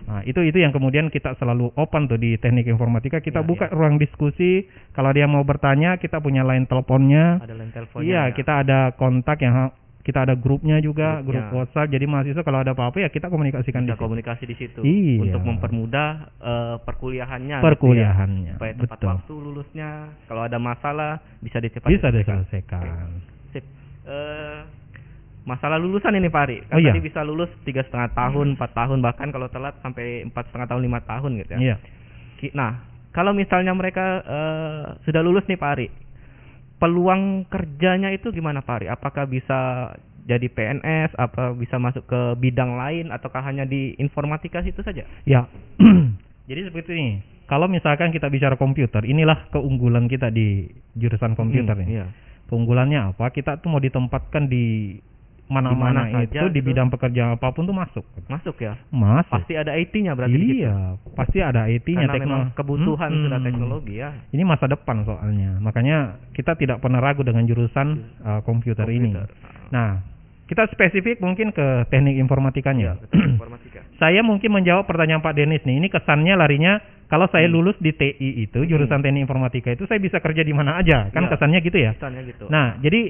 Nah, 0.00 0.20
itu 0.22 0.40
itu 0.40 0.56
yang 0.56 0.70
kemudian 0.70 1.08
kita 1.08 1.34
selalu 1.34 1.72
open 1.74 2.06
tuh 2.06 2.16
di 2.16 2.36
teknik 2.36 2.64
informatika, 2.66 3.18
kita 3.18 3.40
Iya, 3.40 3.46
buka 3.46 3.66
iya. 3.68 3.74
ruang 3.74 3.96
diskusi. 3.96 4.64
Kalau 4.90 5.10
dia 5.10 5.24
mau 5.24 5.42
bertanya, 5.42 5.96
kita 5.96 6.18
punya 6.18 6.40
line 6.42 6.64
teleponnya. 6.64 7.38
ada 7.38 7.52
line 7.52 7.70
teleponnya. 7.70 8.06
Iya, 8.06 8.22
ya. 8.22 8.32
kita 8.32 8.52
ada 8.60 8.78
kontak 8.92 9.40
yang 9.40 9.70
kita 10.00 10.24
ada 10.24 10.32
grupnya 10.32 10.80
juga, 10.80 11.20
Grupnya. 11.20 11.52
grup 11.52 11.68
WhatsApp. 11.68 11.92
Jadi 11.92 12.04
mahasiswa 12.08 12.40
kalau 12.40 12.58
ada 12.58 12.72
apa-apa 12.72 12.98
ya 12.98 13.08
kita 13.08 13.28
komunikasikan 13.28 13.84
di 13.84 13.86
bisa 13.86 13.94
situ. 13.94 14.04
komunikasi 14.08 14.42
di 14.48 14.56
situ 14.56 14.80
Iya. 14.80 15.20
untuk 15.28 15.42
mempermudah 15.44 16.08
eh, 16.40 16.76
perkuliahannya 16.80 17.56
gitu 17.56 17.60
ya. 17.60 17.68
perkuliahannya. 17.68 18.52
supaya 18.56 18.72
tepat 18.74 18.96
Betul. 18.96 19.08
waktu 19.12 19.34
lulusnya 19.36 19.90
kalau 20.24 20.42
ada 20.42 20.56
masalah 20.56 21.20
bisa 21.38 21.60
dicepat 21.60 21.92
Bisa 21.92 22.08
diselesaikan. 22.08 23.12
Sip. 23.52 23.64
Eh, 24.08 24.58
masalah 25.42 25.76
lulusan 25.76 26.12
ini 26.12 26.28
Pak 26.28 26.42
Ari 26.42 26.58
kan 26.64 26.74
Oh, 26.74 26.78
iya. 26.78 26.92
tadi 26.92 27.02
bisa 27.02 27.20
lulus 27.20 27.48
tiga 27.62 27.80
setengah 27.80 28.12
tahun 28.12 28.54
empat 28.54 28.70
tahun 28.72 28.98
bahkan 29.00 29.28
kalau 29.28 29.48
telat 29.48 29.74
sampai 29.80 30.22
empat 30.22 30.48
setengah 30.48 30.68
tahun 30.68 30.82
lima 30.84 31.00
tahun 31.02 31.30
gitu 31.38 31.50
ya 31.54 31.60
Iya. 31.60 31.76
Nah 32.52 32.72
kalau 33.10 33.32
misalnya 33.32 33.72
mereka 33.72 34.04
eh, 34.20 34.82
sudah 35.02 35.20
lulus 35.20 35.44
nih 35.44 35.56
Pak 35.56 35.70
Ari 35.70 35.88
peluang 36.76 37.44
kerjanya 37.46 38.08
itu 38.08 38.30
gimana 38.30 38.60
Pak 38.60 38.74
Ari 38.74 38.86
apakah 38.88 39.24
bisa 39.24 39.90
jadi 40.22 40.46
PNS 40.46 41.16
apa 41.16 41.52
bisa 41.52 41.76
masuk 41.76 42.04
ke 42.04 42.20
bidang 42.36 42.76
lain 42.76 43.08
ataukah 43.08 43.42
hanya 43.42 43.64
di 43.64 43.96
informatika 43.96 44.60
situ 44.60 44.80
saja 44.80 45.04
Ya. 45.24 45.48
Jadi 46.46 46.66
seperti 46.66 46.90
ini. 46.92 47.14
Kalau 47.46 47.66
misalkan 47.66 48.10
kita 48.10 48.26
bicara 48.26 48.54
komputer, 48.54 49.02
inilah 49.02 49.46
keunggulan 49.50 50.06
kita 50.06 50.30
di 50.30 50.66
jurusan 50.92 51.34
komputer 51.34 51.74
Hmm, 51.74 51.82
nih. 51.82 51.88
iya. 51.92 52.06
Keunggulannya 52.46 53.14
apa? 53.14 53.30
Kita 53.30 53.58
tuh 53.58 53.70
mau 53.70 53.78
ditempatkan 53.78 54.46
di 54.46 54.98
mana-mana 55.50 56.06
itu 56.22 56.38
di 56.48 56.62
gitu. 56.62 56.70
bidang 56.70 56.88
pekerjaan 56.88 57.34
apa 57.34 57.50
pun 57.50 57.66
tuh 57.66 57.74
masuk. 57.74 58.06
masuk 58.26 58.56
ya 58.56 58.78
Masuk. 58.88 59.34
pasti 59.34 59.58
ada 59.58 59.74
IT-nya 59.74 60.14
berarti 60.14 60.38
iya, 60.38 60.94
pasti 61.12 61.42
ada 61.42 61.66
IT-nya 61.66 62.06
memang 62.06 62.54
kebutuhan 62.54 63.10
sudah 63.26 63.40
teknologi 63.42 63.98
ya 63.98 64.14
Ini 64.30 64.46
masa 64.46 64.64
depan 64.64 65.02
soalnya. 65.02 65.58
Makanya 65.58 65.98
kita 66.32 66.54
tidak 66.54 66.78
pernah 66.78 67.02
ragu 67.02 67.20
dengan 67.20 67.42
jurusan 67.44 67.88
uh, 68.22 68.40
komputer, 68.40 68.86
ini. 68.86 69.10
Komputer. 69.10 69.28
Nah, 69.74 69.98
kita 70.46 70.70
spesifik 70.70 71.18
mungkin 71.18 71.50
ke 71.50 71.86
teknik 71.90 72.14
informatikanya. 72.16 72.94
Ya, 72.94 73.02
betul, 73.02 73.22
informatika. 73.34 73.80
saya 73.98 74.20
mungkin 74.22 74.50
menjawab 74.50 74.86
pertanyaan 74.86 75.20
Pak 75.20 75.34
Denis 75.34 75.62
nih. 75.62 75.78
Ini 75.78 75.88
kesannya 75.90 76.34
larinya 76.34 76.78
kalau 77.06 77.26
saya 77.26 77.50
Hmm. 77.50 77.54
lulus 77.58 77.74
di 77.78 77.90
TI 77.90 78.46
itu 78.46 78.62
jurusan 78.62 79.02
teknik 79.02 79.26
informatika 79.26 79.74
itu 79.74 79.82
saya 79.86 79.98
bisa 79.98 80.18
kerja 80.18 80.42
di 80.42 80.54
mana 80.54 80.78
aja. 80.78 81.10
Kan 81.10 81.26
Iya. 81.26 81.30
kesannya 81.34 81.58
gitu 81.60 81.78
ya. 81.78 81.90
Misalnya 81.94 82.22
gitu. 82.22 82.44
Nah, 82.46 82.78
jadi 82.78 83.00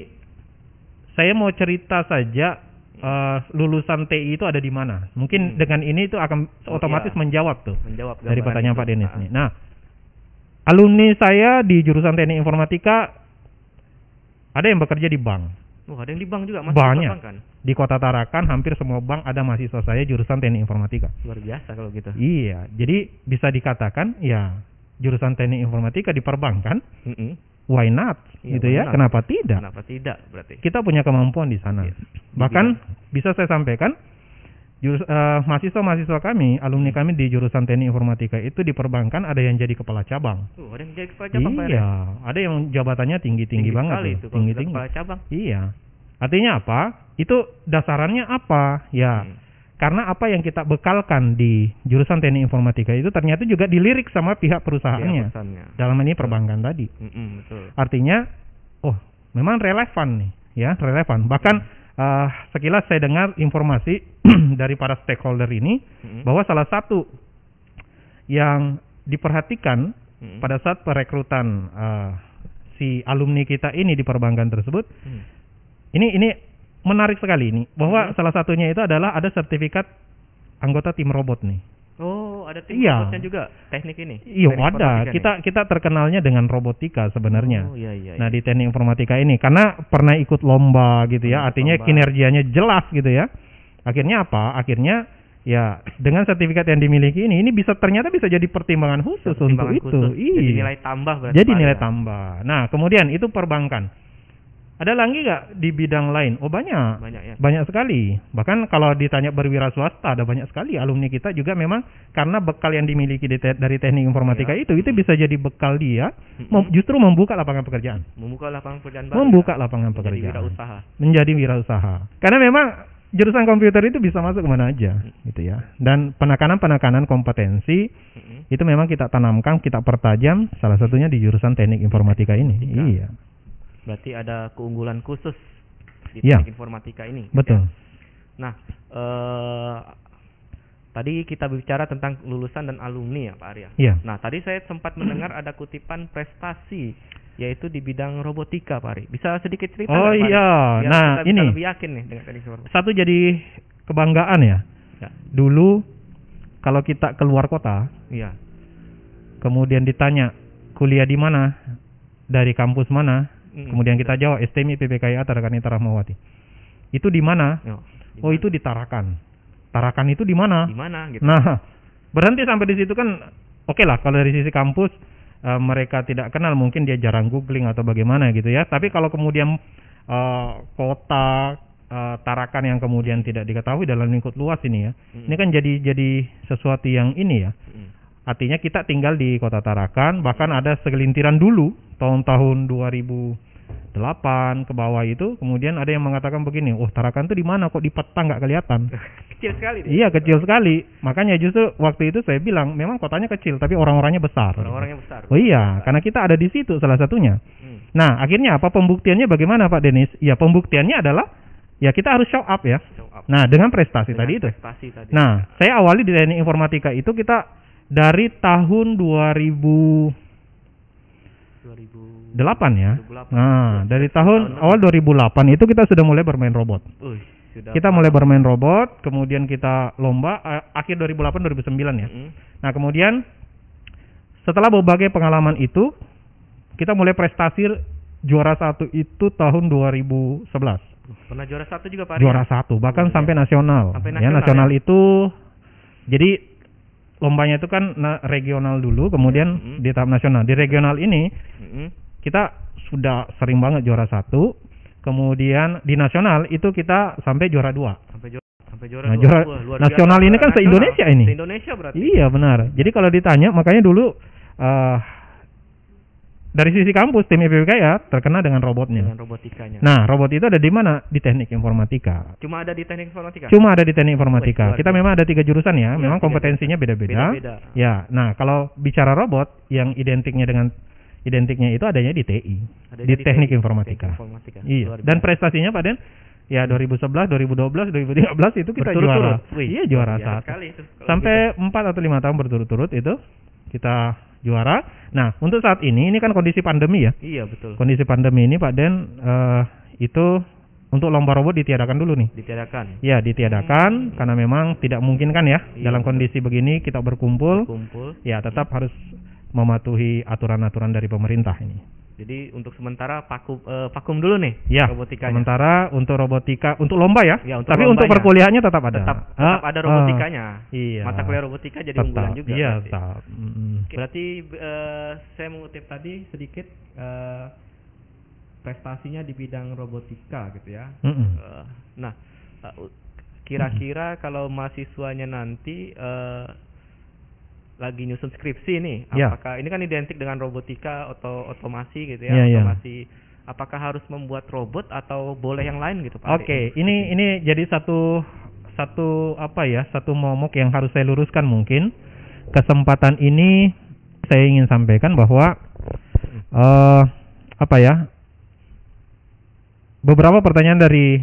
saya 1.13 1.31
mau 1.31 1.51
cerita 1.51 2.03
saja 2.03 2.57
eh, 2.93 3.37
lulusan 3.51 4.05
TI 4.05 4.35
itu 4.35 4.45
ada 4.45 4.57
di 4.57 4.69
mana. 4.69 5.09
Mungkin 5.13 5.53
Hmm. 5.53 5.57
dengan 5.57 5.81
ini 5.81 6.05
itu 6.05 6.15
akan 6.15 6.45
Oh, 6.65 6.77
otomatis 6.77 7.09
iya. 7.09 7.17
menjawab 7.17 7.57
tuh 7.63 7.73
menjawab 7.81 8.21
dari 8.21 8.39
pertanyaan 8.39 8.71
itu. 8.71 8.81
Pak 8.81 8.87
Denis 8.87 9.09
Ah. 9.09 9.17
nih. 9.17 9.29
Nah, 9.31 9.47
alumni 10.63 11.09
saya 11.15 11.61
di 11.61 11.81
jurusan 11.81 12.13
teknik 12.13 12.37
informatika 12.37 13.09
ada 14.51 14.67
yang 14.67 14.77
bekerja 14.77 15.07
di 15.07 15.17
bank. 15.17 15.43
Oh, 15.87 15.97
ada 15.97 16.07
yang 16.07 16.19
di 16.19 16.29
bank 16.29 16.45
juga 16.45 16.61
masih 16.61 16.77
Banyak. 16.77 17.09
kan? 17.19 17.35
Di 17.57 17.73
Kota 17.73 17.97
Tarakan 17.97 18.45
hampir 18.47 18.75
semua 18.75 18.99
bank 18.99 19.25
ada 19.25 19.41
mahasiswa 19.41 19.81
saya 19.81 20.05
jurusan 20.05 20.37
teknik 20.37 20.61
informatika. 20.61 21.09
Luar 21.23 21.37
biasa 21.37 21.73
kalau 21.73 21.89
gitu. 21.89 22.13
Iya, 22.13 22.69
jadi 22.69 22.97
bisa 23.23 23.49
dikatakan 23.49 24.19
ya 24.19 24.61
jurusan 24.97 25.33
teknik 25.33 25.57
informatika 25.59 26.13
di 26.13 26.21
perbankan, 26.21 26.85
Mm-mm. 27.03 27.33
Why 27.69 27.89
not? 27.89 28.17
Iya, 28.41 28.57
gitu 28.57 28.67
ya. 28.73 28.83
not? 28.89 28.93
Kenapa 28.97 29.19
tidak? 29.25 29.59
Kenapa 29.61 29.81
tidak 29.85 30.17
berarti? 30.33 30.53
Kita 30.61 30.81
punya 30.81 31.01
kemampuan 31.05 31.49
di 31.53 31.61
sana. 31.61 31.85
Iya. 31.85 31.93
Bahkan 32.37 32.65
bisa 33.13 33.35
saya 33.37 33.45
sampaikan 33.45 33.93
jurus 34.81 35.05
eh, 35.05 35.39
mahasiswa-mahasiswa 35.45 36.19
kami, 36.25 36.57
alumni 36.57 36.89
kami 36.89 37.13
di 37.13 37.29
jurusan 37.29 37.69
teknik 37.69 37.93
informatika 37.93 38.41
itu 38.41 38.65
di 38.65 38.73
perbankan 38.73 39.29
ada 39.29 39.37
yang 39.37 39.61
jadi 39.61 39.77
kepala 39.77 40.01
cabang. 40.01 40.49
Tuh, 40.57 40.73
ada 40.73 40.81
yang 40.81 40.93
jadi 40.97 41.07
kepala 41.13 41.27
cabang 41.29 41.53
iya, 41.69 41.89
ada 42.25 42.39
yang 42.41 42.55
jabatannya 42.73 43.17
tinggi-tinggi 43.21 43.69
banget 43.69 43.93
sekali 43.93 44.11
tuh, 44.17 44.17
itu 44.17 44.27
tinggi-tinggi. 44.33 44.73
kepala 44.73 44.89
cabang. 44.89 45.19
Iya. 45.29 45.61
Artinya 46.17 46.51
apa? 46.57 46.79
Itu 47.21 47.45
dasarannya 47.69 48.25
apa? 48.25 48.89
Ya, 48.89 49.25
Hmm. 49.25 49.37
Karena 49.81 50.05
apa 50.13 50.29
yang 50.29 50.45
kita 50.45 50.61
bekalkan 50.61 51.33
di 51.33 51.65
jurusan 51.89 52.21
teknik 52.21 52.45
informatika 52.45 52.93
itu 52.93 53.09
ternyata 53.09 53.49
juga 53.49 53.65
dilirik 53.65 54.13
sama 54.13 54.37
pihak 54.37 54.61
perusahaannya. 54.61 55.33
Pesannya. 55.33 55.63
Dalam 55.73 55.97
ini 56.05 56.13
perbankan 56.13 56.61
tadi. 56.61 56.85
Mm-mm, 56.85 57.27
betul. 57.41 57.73
Artinya, 57.73 58.21
oh, 58.85 58.93
memang 59.33 59.57
relevan 59.57 60.21
nih, 60.21 60.31
ya, 60.53 60.77
relevan. 60.77 61.25
Bahkan 61.25 61.55
eh, 61.97 62.27
sekilas 62.53 62.85
saya 62.85 63.01
dengar 63.01 63.33
informasi 63.41 64.21
dari 64.61 64.77
para 64.77 65.01
stakeholder 65.01 65.49
ini 65.49 65.81
Mm-mm. 65.81 66.29
bahwa 66.29 66.45
salah 66.45 66.69
satu 66.69 67.01
yang 68.29 68.77
diperhatikan 69.09 69.97
Mm-mm. 70.21 70.37
pada 70.45 70.61
saat 70.61 70.85
perekrutan 70.85 71.73
eh, 71.73 72.09
si 72.77 73.01
alumni 73.09 73.49
kita 73.49 73.73
ini 73.73 73.97
di 73.97 74.05
perbankan 74.05 74.53
tersebut, 74.53 74.85
Mm. 75.09 75.21
ini 75.97 76.07
ini 76.21 76.29
menarik 76.81 77.17
sekali 77.17 77.49
ini 77.49 77.61
bahwa 77.73 78.09
Hmm. 78.09 78.13
salah 78.13 78.31
satunya 78.31 78.67
itu 78.67 78.79
adalah 78.79 79.13
ada 79.13 79.29
sertifikat 79.29 79.85
anggota 80.57 80.91
tim 80.91 81.09
robot 81.09 81.41
nih. 81.41 81.59
Oh, 81.97 82.49
ada 82.49 82.65
tim 82.65 82.81
Iya. 82.81 83.05
robotnya 83.05 83.21
juga 83.21 83.41
teknik 83.69 83.93
ini. 83.95 84.17
Iya 84.23 84.49
Teknik 84.51 84.73
ada. 84.73 84.89
Kita 85.07 85.31
nih. 85.37 85.41
kita 85.45 85.61
terkenalnya 85.65 86.19
dengan 86.19 86.49
robotika 86.49 87.09
sebenarnya. 87.09 87.69
Oh, 87.69 87.77
iya 87.77 87.93
iya. 87.93 88.17
Nah 88.17 88.25
iya. 88.25 88.33
di 88.33 88.39
teknik 88.41 88.65
informatika 88.67 89.15
ini 89.15 89.37
karena 89.37 89.77
pernah 89.85 90.17
ikut 90.17 90.41
lomba 90.41 91.05
gitu 91.05 91.29
ya, 91.29 91.45
artinya 91.45 91.77
lomba. 91.77 91.85
kinerjanya 91.85 92.41
jelas 92.49 92.89
gitu 92.89 93.05
ya. 93.05 93.29
Akhirnya 93.81 94.25
apa? 94.25 94.57
Akhirnya 94.57 95.05
ya 95.41 95.81
dengan 95.97 96.25
sertifikat 96.25 96.65
yang 96.65 96.77
dimiliki 96.79 97.21
ini, 97.21 97.37
ini 97.37 97.49
bisa 97.49 97.73
ternyata 97.73 98.09
bisa 98.09 98.25
jadi 98.25 98.45
pertimbangan 98.45 99.01
khusus 99.01 99.37
untuk 99.37 99.57
Pertimbangan 99.61 99.77
itu. 99.77 99.85
khusus. 99.85 100.11
Iya. 100.17 100.33
Jadi 100.37 100.51
nilai 100.57 100.75
tambah 100.81 101.15
berarti. 101.17 101.37
Jadi 101.37 101.51
nilai 101.53 101.77
ya? 101.77 101.81
tambah. 101.81 102.25
Nah 102.41 102.61
kemudian 102.67 103.05
itu 103.09 103.29
perbankan. 103.29 103.93
Ada 104.81 104.97
lagi 104.97 105.21
nggak 105.21 105.41
di 105.55 105.69
bidang 105.69 106.09
lain? 106.09 106.41
Oh 106.41 106.49
banyak. 106.49 106.97
Banyak 106.97 107.21
ya. 107.21 107.35
Banyak 107.37 107.63
sekali. 107.63 108.17
Bahkan 108.33 108.65
kalau 108.65 108.97
ditanya 108.97 109.29
berwira 109.29 109.69
swasta 109.69 110.17
ada 110.17 110.25
banyak 110.25 110.49
sekali 110.49 110.73
alumni 110.75 111.05
kita 111.05 111.29
juga 111.31 111.53
memang 111.53 111.85
karena 112.09 112.41
bekal 112.41 112.73
yang 112.73 112.89
dimiliki 112.89 113.29
di 113.29 113.37
te- 113.37 113.53
dari 113.53 113.77
teknik 113.77 114.01
informatika 114.03 114.51
Iya. 114.51 114.65
itu 114.65 114.73
itu 114.75 114.89
bisa 114.89 115.13
jadi 115.13 115.37
bekal 115.37 115.77
dia 115.77 116.09
justru 116.69 116.97
membuka 116.97 117.37
lapangan 117.37 117.61
pekerjaan. 117.61 118.01
Membuka 118.17 118.49
lapangan 118.49 118.81
pekerjaan 118.81 119.05
baru. 119.05 119.17
Membuka 119.21 119.53
ya? 119.53 119.59
lapangan 119.61 119.89
Menjadi 119.89 120.01
pekerjaan. 120.01 120.33
wirausaha. 120.33 120.77
Menjadi 120.97 121.31
wirausaha. 121.37 121.95
Karena 122.17 122.37
memang 122.41 122.65
jurusan 123.11 123.43
komputer 123.45 123.83
itu 123.85 123.99
bisa 123.99 124.17
masuk 124.17 124.41
ke 124.41 124.49
mana 124.49 124.73
aja 124.73 124.97
gitu 125.29 125.41
ya. 125.45 125.61
Dan 125.77 126.17
penekanan-penekanan 126.17 127.05
kompetensi 127.05 127.85
itu 128.47 128.63
memang 128.65 128.89
kita 128.89 129.07
tanamkan, 129.07 129.61
kita 129.61 129.85
pertajam 129.85 130.49
salah 130.57 130.81
satunya 130.81 131.05
di 131.05 131.21
jurusan 131.21 131.53
teknik 131.53 131.85
informatika 131.85 132.33
ini. 132.33 132.57
Informatika. 132.57 132.87
Iya. 132.89 133.07
Berarti 133.83 134.13
ada 134.13 134.53
keunggulan 134.53 135.01
khusus 135.01 135.33
di 136.11 136.21
teknik 136.21 136.53
informatika 136.53 137.05
ini. 137.05 137.27
Betul. 137.31 137.61
ya. 137.61 137.67
Nah, 138.37 138.53
eh 138.91 139.79
tadi 140.91 141.23
kita 141.23 141.47
bicara 141.47 141.87
tentang 141.87 142.19
lulusan 142.27 142.67
dan 142.67 142.77
alumni 142.83 143.31
ya 143.31 143.33
Pak 143.39 143.47
Arya. 143.47 143.69
Iya. 143.79 143.93
Nah, 144.03 144.19
tadi 144.19 144.43
saya 144.43 144.59
sempat 144.67 144.99
mendengar 144.99 145.31
ada 145.31 145.55
kutipan 145.55 146.11
prestasi 146.11 146.91
yaitu 147.39 147.71
di 147.71 147.79
bidang 147.79 148.19
robotika 148.21 148.77
Pak 148.77 148.91
Ari. 148.91 149.03
Bisa 149.07 149.39
sedikit 149.39 149.71
cerita 149.71 149.89
Oh 149.89 150.11
Pak 150.11 150.19
iya. 150.19 150.47
Biar 150.83 150.91
Nah, 150.91 151.09
kita 151.23 151.29
ini. 151.31 151.41
lebih 151.47 151.63
yakin 151.65 151.89
nih 151.95 152.03
dengan 152.05 152.23
teknik 152.27 152.41
informatika. 152.43 152.73
Satu 152.75 152.89
jadi 152.91 153.19
kebanggaan 153.87 154.39
ya. 154.43 154.59
Ya. 154.99 155.09
Dulu 155.31 155.81
kalau 156.61 156.83
kita 156.83 157.15
keluar 157.17 157.47
kota, 157.47 157.87
Iya. 158.11 158.35
kemudian 159.41 159.81
ditanya 159.81 160.35
kuliah 160.77 161.07
di 161.07 161.17
mana, 161.17 161.55
dari 162.27 162.53
kampus 162.53 162.85
mana, 162.93 163.31
Mm. 163.51 163.67
kemudian 163.67 163.99
kita 163.99 164.15
jawab 164.15 164.39
STMI 164.47 164.79
PPKIA 164.79 165.27
Tarakanita 165.27 165.67
Rahmawati. 165.67 166.15
Itu 166.95 167.11
di 167.11 167.19
mana? 167.19 167.59
Oh 167.67 167.83
mana? 168.19 168.35
itu 168.35 168.47
di 168.51 168.59
Tarakan. 168.59 169.15
Tarakan 169.71 170.07
itu 170.11 170.23
di 170.27 170.35
mana? 170.35 170.67
di 170.67 170.75
mana 170.75 171.07
gitu. 171.11 171.23
Nah, 171.23 171.59
berhenti 172.11 172.43
sampai 172.43 172.67
di 172.67 172.75
situ 172.83 172.91
kan 172.91 173.31
oke 173.67 173.83
lah 173.87 174.03
kalau 174.03 174.19
dari 174.19 174.35
sisi 174.35 174.51
kampus 174.51 174.91
eh, 175.43 175.59
mereka 175.59 176.03
tidak 176.03 176.35
kenal 176.35 176.55
mungkin 176.59 176.83
dia 176.83 176.99
jarang 176.99 177.31
googling 177.31 177.67
atau 177.67 177.83
bagaimana 177.83 178.35
gitu 178.35 178.51
ya. 178.51 178.67
Tapi 178.67 178.91
kalau 178.91 179.07
kemudian 179.07 179.55
eh, 180.07 180.51
kota 180.75 181.55
eh, 181.87 182.15
Tarakan 182.23 182.63
yang 182.67 182.79
kemudian 182.83 183.23
tidak 183.23 183.47
diketahui 183.47 183.87
dalam 183.87 184.11
lingkup 184.11 184.35
luas 184.35 184.59
ini 184.67 184.87
ya. 184.87 184.91
Mm. 185.15 185.23
Ini 185.27 185.35
kan 185.39 185.47
jadi 185.55 185.71
jadi 185.91 186.09
sesuatu 186.51 186.87
yang 186.91 187.15
ini 187.15 187.47
ya. 187.47 187.51
Artinya 188.21 188.61
kita 188.61 188.85
tinggal 188.85 189.17
di 189.17 189.41
kota 189.41 189.65
Tarakan, 189.65 190.21
bahkan 190.21 190.53
ada 190.53 190.77
segelintiran 190.85 191.41
dulu 191.41 191.73
tahun-tahun 191.97 192.69
2008 192.69 194.69
ke 194.69 194.73
bawah 194.77 195.01
itu, 195.01 195.41
kemudian 195.41 195.81
ada 195.81 195.89
yang 195.89 196.05
mengatakan 196.05 196.45
begini, 196.45 196.69
"Oh, 196.69 196.85
Tarakan 196.85 197.25
tuh 197.25 197.33
di 197.33 197.41
mana 197.41 197.73
kok 197.73 197.81
di 197.81 197.89
peta 197.89 198.21
nggak 198.21 198.45
kelihatan?" 198.45 198.81
Kecil 199.41 199.57
sekali 199.57 199.81
deh. 199.81 199.89
Iya 199.89 200.13
kecil 200.13 200.37
sekali. 200.37 200.85
Makanya 201.01 201.33
justru 201.41 201.73
waktu 201.81 202.13
itu 202.13 202.21
saya 202.21 202.37
bilang 202.37 202.77
memang 202.77 203.01
kotanya 203.01 203.25
kecil 203.25 203.57
tapi 203.57 203.73
orang-orangnya 203.73 204.21
besar. 204.21 204.53
Orang-orangnya 204.53 205.01
besar. 205.01 205.25
Oh 205.33 205.35
iya, 205.41 205.81
karena 205.81 205.97
kita 205.97 206.21
ada 206.21 206.37
di 206.37 206.45
situ 206.53 206.77
salah 206.77 206.93
satunya. 206.93 207.41
Mm. 207.57 207.89
Nah 207.97 208.21
akhirnya 208.21 208.61
apa 208.61 208.69
pembuktiannya 208.69 209.25
bagaimana 209.25 209.65
Pak 209.65 209.81
Denis? 209.81 210.13
Ya 210.21 210.37
pembuktiannya 210.37 210.93
adalah 210.93 211.25
ya 211.81 211.89
kita 211.89 212.21
harus 212.21 212.29
show 212.29 212.45
up 212.45 212.61
ya. 212.61 212.77
Show 212.93 213.09
up. 213.09 213.25
Nah 213.25 213.49
dengan 213.49 213.73
prestasi 213.73 214.13
Dengan 214.13 214.29
tadi 214.29 214.33
itu. 214.37 214.49
Prestasi 214.53 214.87
tadi. 214.93 215.09
Nah 215.09 215.49
saya 215.57 215.81
awali 215.81 216.05
di 216.05 216.13
teknik 216.13 216.37
informatika 216.37 216.93
itu 216.93 217.09
kita 217.09 217.49
dari 217.91 218.31
tahun 218.39 218.95
2008 218.95 220.15
2000 221.67 222.79
ya. 222.79 222.93
2008. 223.03 223.35
Nah 223.35 223.83
dari 223.83 224.07
Tahun 224.07 224.55
awal 224.63 224.79
2008 224.79 225.51
itu 225.51 225.63
kita 225.67 225.83
sudah 225.91 226.03
mulai 226.07 226.23
bermain 226.23 226.55
robot. 226.55 226.79
Uy, 227.03 227.19
sudah 227.51 227.75
Kita 227.75 227.91
mulai 227.91 228.07
bermain 228.07 228.39
robot, 228.39 229.03
kemudian 229.03 229.43
kita 229.43 229.91
lomba 229.99 230.39
eh, 230.39 230.63
akhir 230.71 230.95
2008 231.03 231.43
2009 231.51 231.99
ya. 231.99 232.07
Mm. 232.07 232.29
Nah, 232.63 232.71
kemudian 232.71 233.27
setelah 234.47 234.71
berbagai 234.71 235.11
pengalaman 235.11 235.59
itu, 235.59 235.91
kita 236.79 236.95
mulai 236.95 237.11
prestasi 237.11 237.67
juara 238.23 238.55
satu 238.55 238.87
itu 238.95 239.29
tahun 239.35 239.67
2011. 239.67 240.47
Pernah 241.27 241.45
juara 241.49 241.65
satu 241.67 241.91
juga 241.91 242.07
Pak 242.07 242.15
Ari? 242.17 242.23
Juara 242.23 242.43
satu, 242.47 242.79
bahkan 242.79 243.11
Oh, 243.11 243.13
sampai 243.13 243.35
nasional. 243.35 243.91
Sampai 243.91 244.15
ya, 244.15 244.31
nasional, 244.31 244.39
nasional 244.39 244.69
itu 244.71 244.99
jadi 246.07 246.50
lombanya 247.21 247.55
itu 247.55 247.69
kan 247.69 247.93
na- 247.95 248.19
regional 248.25 248.77
dulu, 248.77 249.07
kemudian 249.07 249.47
Mhm. 249.55 249.77
di 249.79 249.89
tahap 249.93 250.09
nasional. 250.09 250.41
Di 250.41 250.53
regional 250.53 250.97
ini 250.97 251.29
Mm-mm. 251.29 251.87
kita 252.19 252.49
sudah 252.89 253.29
sering 253.37 253.61
banget 253.61 253.85
juara 253.85 254.03
satu, 254.03 254.57
kemudian 254.99 255.81
di 255.81 255.93
nasional 255.93 256.49
itu 256.49 256.69
kita 256.69 257.21
sampai 257.21 257.47
juara 257.47 257.69
dua. 257.71 257.97
Sampai 258.09 258.29
juara 258.29 258.45
sampai 258.67 258.87
juara 258.87 259.05
Nah, 259.05 259.15
dua. 259.15 259.21
juara- 259.21 259.45
luar 259.61 259.77
nasional 259.79 260.17
biasa. 260.17 260.27
ini 260.27 260.37
kan 260.37 260.49
se-Indonesia 260.51 261.05
ini. 261.07 261.25
Se-Indonesia 261.27 261.71
berarti. 261.75 261.97
Iya 261.99 262.25
benar. 262.27 262.57
Jadi 262.71 262.89
kalau 262.89 263.09
ditanya, 263.09 263.49
makanya 263.51 263.81
dulu 263.81 264.15
eh 264.57 264.97
dari 266.51 266.75
sisi 266.75 266.91
kampus 266.91 267.31
tim 267.31 267.39
IPBK 267.39 267.71
ya 267.79 267.95
terkena 268.11 268.43
dengan 268.43 268.59
robotnya. 268.59 269.07
Dengan 269.07 269.23
robotikanya. 269.23 269.79
Nah, 269.79 270.03
robot 270.03 270.35
itu 270.35 270.43
ada 270.43 270.59
di 270.59 270.67
mana? 270.67 270.99
Di 271.07 271.23
teknik 271.23 271.47
informatika. 271.55 272.35
Cuma 272.43 272.67
ada 272.67 272.75
di 272.75 272.83
teknik 272.83 273.15
informatika. 273.15 273.47
Cuma 273.47 273.71
ada 273.71 273.87
di 273.87 273.95
teknik 273.95 274.19
informatika. 274.19 274.75
Luar 274.75 274.79
Kita 274.83 274.89
memang 274.91 275.11
ada 275.15 275.23
tiga 275.23 275.47
jurusan 275.47 275.75
ya. 275.79 275.95
Iya, 275.95 276.01
Memang 276.03 276.19
kompetensinya 276.19 276.75
beda-beda. 276.75 277.31
Ya. 277.71 278.03
Nah, 278.11 278.35
kalau 278.35 278.75
bicara 278.75 279.15
robot 279.15 279.71
yang 279.71 279.95
identiknya 279.95 280.43
dengan 280.43 280.75
identiknya 281.23 281.71
itu 281.71 281.87
adanya 281.87 282.11
di 282.11 282.23
TI. 282.27 282.55
Ada 282.91 283.01
di 283.07 283.15
teknik 283.15 283.55
informatika. 283.55 284.11
Teknik 284.11 284.19
informatika. 284.19 284.59
Iya. 284.67 284.99
Dan 284.99 285.23
prestasinya 285.23 285.71
Pak 285.71 285.83
Den 285.87 285.95
ya 286.51 286.67
2011, 286.67 287.31
2012, 287.31 287.95
2013 287.95 288.59
itu 288.59 288.71
kita 288.75 288.91
juara. 288.91 289.39
Wih, 289.55 289.67
iya 289.71 289.83
juara 289.87 290.19
biasa 290.19 290.27
satu. 290.27 290.43
sekali 290.43 290.67
Sampai 291.07 291.35
empat 291.55 291.83
atau 291.95 292.01
lima 292.03 292.19
tahun 292.19 292.35
berturut-turut 292.35 292.91
itu 292.91 293.15
kita 293.71 294.19
juara. 294.41 294.81
Nah, 295.13 295.33
untuk 295.41 295.61
saat 295.61 295.81
ini 295.85 296.09
ini 296.09 296.17
kan 296.21 296.33
kondisi 296.33 296.61
pandemi 296.65 297.05
ya. 297.05 297.11
Iya 297.21 297.45
betul. 297.47 297.77
Kondisi 297.77 298.03
pandemi 298.05 298.45
ini 298.45 298.57
Pak 298.57 298.73
Den 298.73 298.93
eh, 299.21 299.61
itu 300.01 300.41
untuk 300.91 301.07
lomba 301.07 301.31
robot 301.31 301.55
ditiadakan 301.55 301.97
dulu 302.03 302.13
nih. 302.19 302.29
Ditiadakan. 302.35 302.99
Ya, 302.99 303.23
ditiadakan 303.23 304.19
karena 304.19 304.33
memang 304.35 304.75
tidak 304.83 304.99
mungkin 304.99 305.31
kan 305.31 305.47
ya 305.47 305.63
Iya, 305.71 305.87
dalam 305.87 306.03
betul. 306.03 306.19
kondisi 306.19 306.37
begini 306.43 306.83
kita 306.83 306.99
berkumpul. 306.99 307.63
Kumpul. 307.63 308.19
Ya, 308.27 308.43
tetap 308.43 308.67
harus 308.75 308.91
mematuhi 309.55 310.23
aturan-aturan 310.27 310.91
dari 310.91 311.07
pemerintah 311.07 311.55
ini. 311.63 312.00
Jadi 312.21 312.53
untuk 312.53 312.77
sementara 312.77 313.25
pakum 313.25 313.57
eh, 313.65 313.89
vakum 313.89 314.21
dulu 314.21 314.37
nih 314.37 314.53
Ya, 314.69 314.85
robotikanya. 314.85 315.33
sementara 315.33 315.73
untuk 315.89 316.13
robotika 316.15 316.77
untuk 316.77 316.95
lomba 316.95 317.25
ya. 317.25 317.41
Ya, 317.41 317.57
untuk 317.57 317.73
Tapi 317.73 317.81
untuk 317.83 318.05
lombanya. 318.05 318.13
perkuliahannya 318.13 318.61
tetap 318.61 318.83
ada. 318.85 318.95
tetap 318.95 319.17
Ah, 319.33 319.57
tetap 319.57 319.65
ada 319.65 319.79
ah, 319.79 319.83
robotikanya. 319.83 320.45
iya. 320.69 321.01
Mata 321.01 321.21
kuliah 321.23 321.41
robotika 321.41 321.79
jadi 321.81 321.91
tetap, 321.91 322.05
unggulan 322.05 322.31
juga. 322.31 322.51
Iya, 322.53 322.69
berarti. 322.71 322.85
tetap. 322.87 323.19
Oke, 323.81 323.95
Berarti 323.97 324.25
eh, 324.45 325.11
saya 325.33 325.47
mengutip 325.49 325.83
tadi 325.85 326.13
sedikit 326.29 326.65
eh, 326.93 327.45
prestasinya 328.61 329.21
di 329.21 329.33
bidang 329.33 329.73
robotika 329.73 330.53
gitu 330.53 330.69
ya. 330.71 330.85
Mm-mm. 331.01 331.29
Eh, 331.35 331.65
nah, 331.97 332.13
eh, 332.61 332.73
u- 332.77 332.93
kira-kira 333.41 334.15
kalau 334.15 334.45
mahasiswanya 334.47 335.25
nanti 335.25 335.89
eh, 335.89 336.45
lagi 337.81 338.05
nyusun 338.05 338.29
skripsi 338.31 338.77
nih, 338.77 338.97
Ya. 339.11 339.33
apakah 339.33 339.57
ini 339.57 339.67
kan 339.67 339.81
identik 339.81 340.15
dengan 340.15 340.37
robotika 340.37 341.09
atau 341.09 341.49
otomasi 341.49 342.13
gitu 342.13 342.21
ya, 342.21 342.31
Iya, 342.31 342.45
iya. 342.45 342.57
otomasi. 342.61 343.09
Apakah 343.43 343.81
harus 343.81 344.05
membuat 344.05 344.45
robot 344.47 344.85
atau 344.87 345.33
boleh 345.33 345.65
yang 345.65 345.81
lain 345.81 346.05
gitu 346.05 346.21
Pak? 346.21 346.29
Oke, 346.39 346.71
ini 346.77 347.09
ini 347.09 347.41
jadi 347.41 347.65
satu 347.67 348.21
satu 348.77 349.35
apa 349.35 349.65
ya, 349.65 349.89
satu 349.89 350.13
momok 350.13 350.53
yang 350.55 350.69
harus 350.69 350.93
saya 350.93 351.03
luruskan 351.03 351.43
mungkin. 351.43 351.89
Kesempatan 352.53 353.17
ini 353.17 353.73
saya 354.29 354.45
ingin 354.45 354.69
sampaikan 354.69 355.17
bahwa 355.17 355.57
eh 356.53 357.03
apa 357.57 357.77
ya? 357.81 358.07
Beberapa 360.01 360.41
pertanyaan 360.41 360.81
dari 360.81 361.21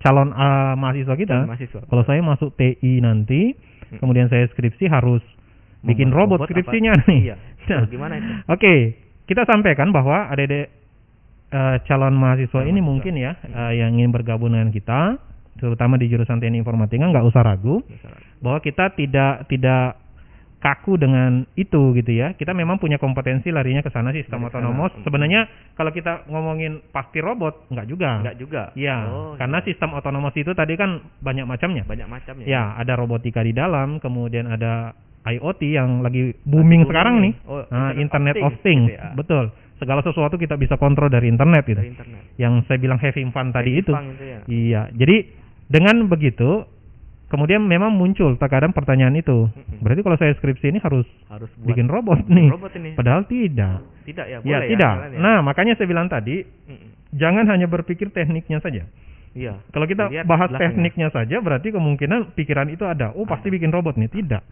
calon 0.00 0.32
eh, 0.32 0.74
mahasiswa 0.76 1.14
kita. 1.16 1.38
mahasiswa. 1.48 1.80
Kalau 1.88 2.04
saya 2.04 2.20
masuk 2.20 2.52
TI 2.56 3.00
nanti, 3.00 3.56
Hmm. 3.84 4.00
kemudian 4.00 4.28
saya 4.28 4.48
skripsi 4.48 4.88
harus 4.88 5.20
bikin 5.84 6.08
robot, 6.10 6.40
apa? 6.40 6.48
skripsinya 6.48 6.92
nih. 7.04 7.20
Iya. 7.30 7.36
Nah, 7.64 7.88
Gimana 7.88 8.20
itu? 8.20 8.28
Oke, 8.44 8.74
kita 9.24 9.48
sampaikan 9.48 9.88
bahwa 9.88 10.28
ada 10.28 10.44
calon 11.86 12.12
mahasiswa 12.12 12.60
Calon 12.60 12.68
ini 12.68 12.76
mahasiswa. 12.76 12.88
mungkin 12.92 13.14
ya 13.16 13.32
eh, 13.40 13.72
yang 13.80 13.96
ingin 13.96 14.12
bergabung 14.12 14.52
dengan 14.52 14.68
kita, 14.68 15.16
terutama 15.56 15.96
di 15.96 16.08
jurusan 16.08 16.40
teknik 16.40 16.60
informatika 16.60 17.08
nggak 17.08 17.24
usah 17.24 17.40
ragu 17.40 17.80
bahwa 18.38 18.60
kita 18.60 18.92
tidak 18.92 19.48
tidak 19.48 19.96
kaku 20.60 20.96
dengan 20.96 21.44
itu 21.54 21.92
gitu 21.92 22.08
ya. 22.10 22.32
Kita 22.32 22.52
memang 22.52 22.76
punya 22.76 22.96
kompetensi 22.96 23.48
larinya 23.48 23.80
ke 23.80 23.88
sana 23.88 24.12
sistem 24.12 24.40
sana. 24.40 24.48
otonomos. 24.48 24.92
Sebenarnya 25.00 25.44
kalau 25.72 25.88
kita 25.88 26.24
ngomongin 26.26 26.84
pasti 26.88 27.20
robot 27.20 27.68
nggak 27.68 27.84
juga. 27.86 28.24
Enggak 28.24 28.36
juga. 28.36 28.62
Iya, 28.72 28.96
Oh, 29.08 29.32
karena 29.36 29.60
iya. 29.60 29.66
sistem 29.68 29.92
otonomos 29.92 30.32
itu 30.32 30.52
tadi 30.52 30.72
kan 30.74 31.00
banyak 31.20 31.44
macamnya. 31.44 31.84
banyak 31.84 32.08
macamnya. 32.08 32.44
Ya, 32.44 32.76
ada 32.76 32.92
robotika 32.92 33.40
di 33.40 33.52
dalam, 33.52 34.00
kemudian 34.00 34.48
ada 34.48 34.96
IoT 35.24 35.60
yang 35.66 36.00
lagi 36.00 36.36
booming 36.40 36.44
booming 36.44 36.82
sekarang 36.84 37.14
nih. 37.18 37.32
Oh, 37.44 37.64
Nah, 37.66 37.92
Internet 37.92 38.34
Internet 38.34 38.34
of 38.38 38.52
Things 38.54 38.62
Things, 38.62 38.86
gitu 38.86 39.00
ya. 39.00 39.12
betul. 39.12 39.44
Segala 39.74 40.00
sesuatu 40.00 40.36
kita 40.36 40.54
bisa 40.54 40.76
kontrol 40.76 41.08
dari 41.08 41.26
internet 41.26 41.64
gitu. 41.64 41.76
Dari 41.76 41.90
internet. 41.90 42.20
Yang 42.36 42.54
saya 42.64 42.78
bilang 42.78 42.96
having 42.96 43.28
fun 43.30 43.50
tadi 43.50 43.72
itu. 43.74 43.88
Jepang 43.88 44.06
itu 44.10 44.24
ya. 44.24 44.38
Iya, 44.46 44.82
jadi 44.92 45.16
dengan 45.66 46.06
begitu 46.06 46.68
kemudian 47.26 47.58
memang 47.60 47.90
muncul 47.90 48.36
terkadang 48.36 48.70
pertanyaan 48.70 49.16
itu. 49.16 49.50
Berarti 49.80 50.00
kalau 50.00 50.14
saya 50.14 50.32
skripsi 50.34 50.66
ini 50.68 50.78
harus 50.78 51.02
Harus 51.26 51.50
buat 51.56 51.66
bikin 51.66 51.88
robot 51.88 52.20
nih. 52.24 52.48
robot 52.48 52.72
ini. 52.76 52.90
Padahal 52.94 53.24
tidak. 53.24 53.82
Tidak 54.04 54.26
ya, 54.28 54.38
Ya, 54.38 54.60
boleh 54.60 54.68
tidak. 54.70 54.94
jalan 54.94 55.10
ya? 55.10 55.18
Nah, 55.18 55.38
makanya 55.40 55.72
saya 55.74 55.88
bilang 55.88 56.06
tadi 56.06 56.44
Mm-mm. 56.44 56.88
jangan 57.12 57.48
hanya 57.48 57.66
berpikir 57.66 58.08
tekniknya 58.08 58.60
saja. 58.60 58.84
Iya. 59.34 59.58
Kalau 59.66 59.88
kita 59.88 60.06
Lihat 60.06 60.24
bahas 60.24 60.46
belakangnya. 60.46 60.62
tekniknya 60.70 61.08
saja 61.10 61.36
berarti 61.40 61.68
kemungkinan 61.70 62.38
pikiran 62.38 62.70
itu 62.70 62.84
ada. 62.84 63.10
Oh, 63.10 63.26
pasti 63.26 63.50
bikin 63.50 63.74
robot 63.74 63.96
nih. 63.96 64.06
Tidak. 64.06 64.42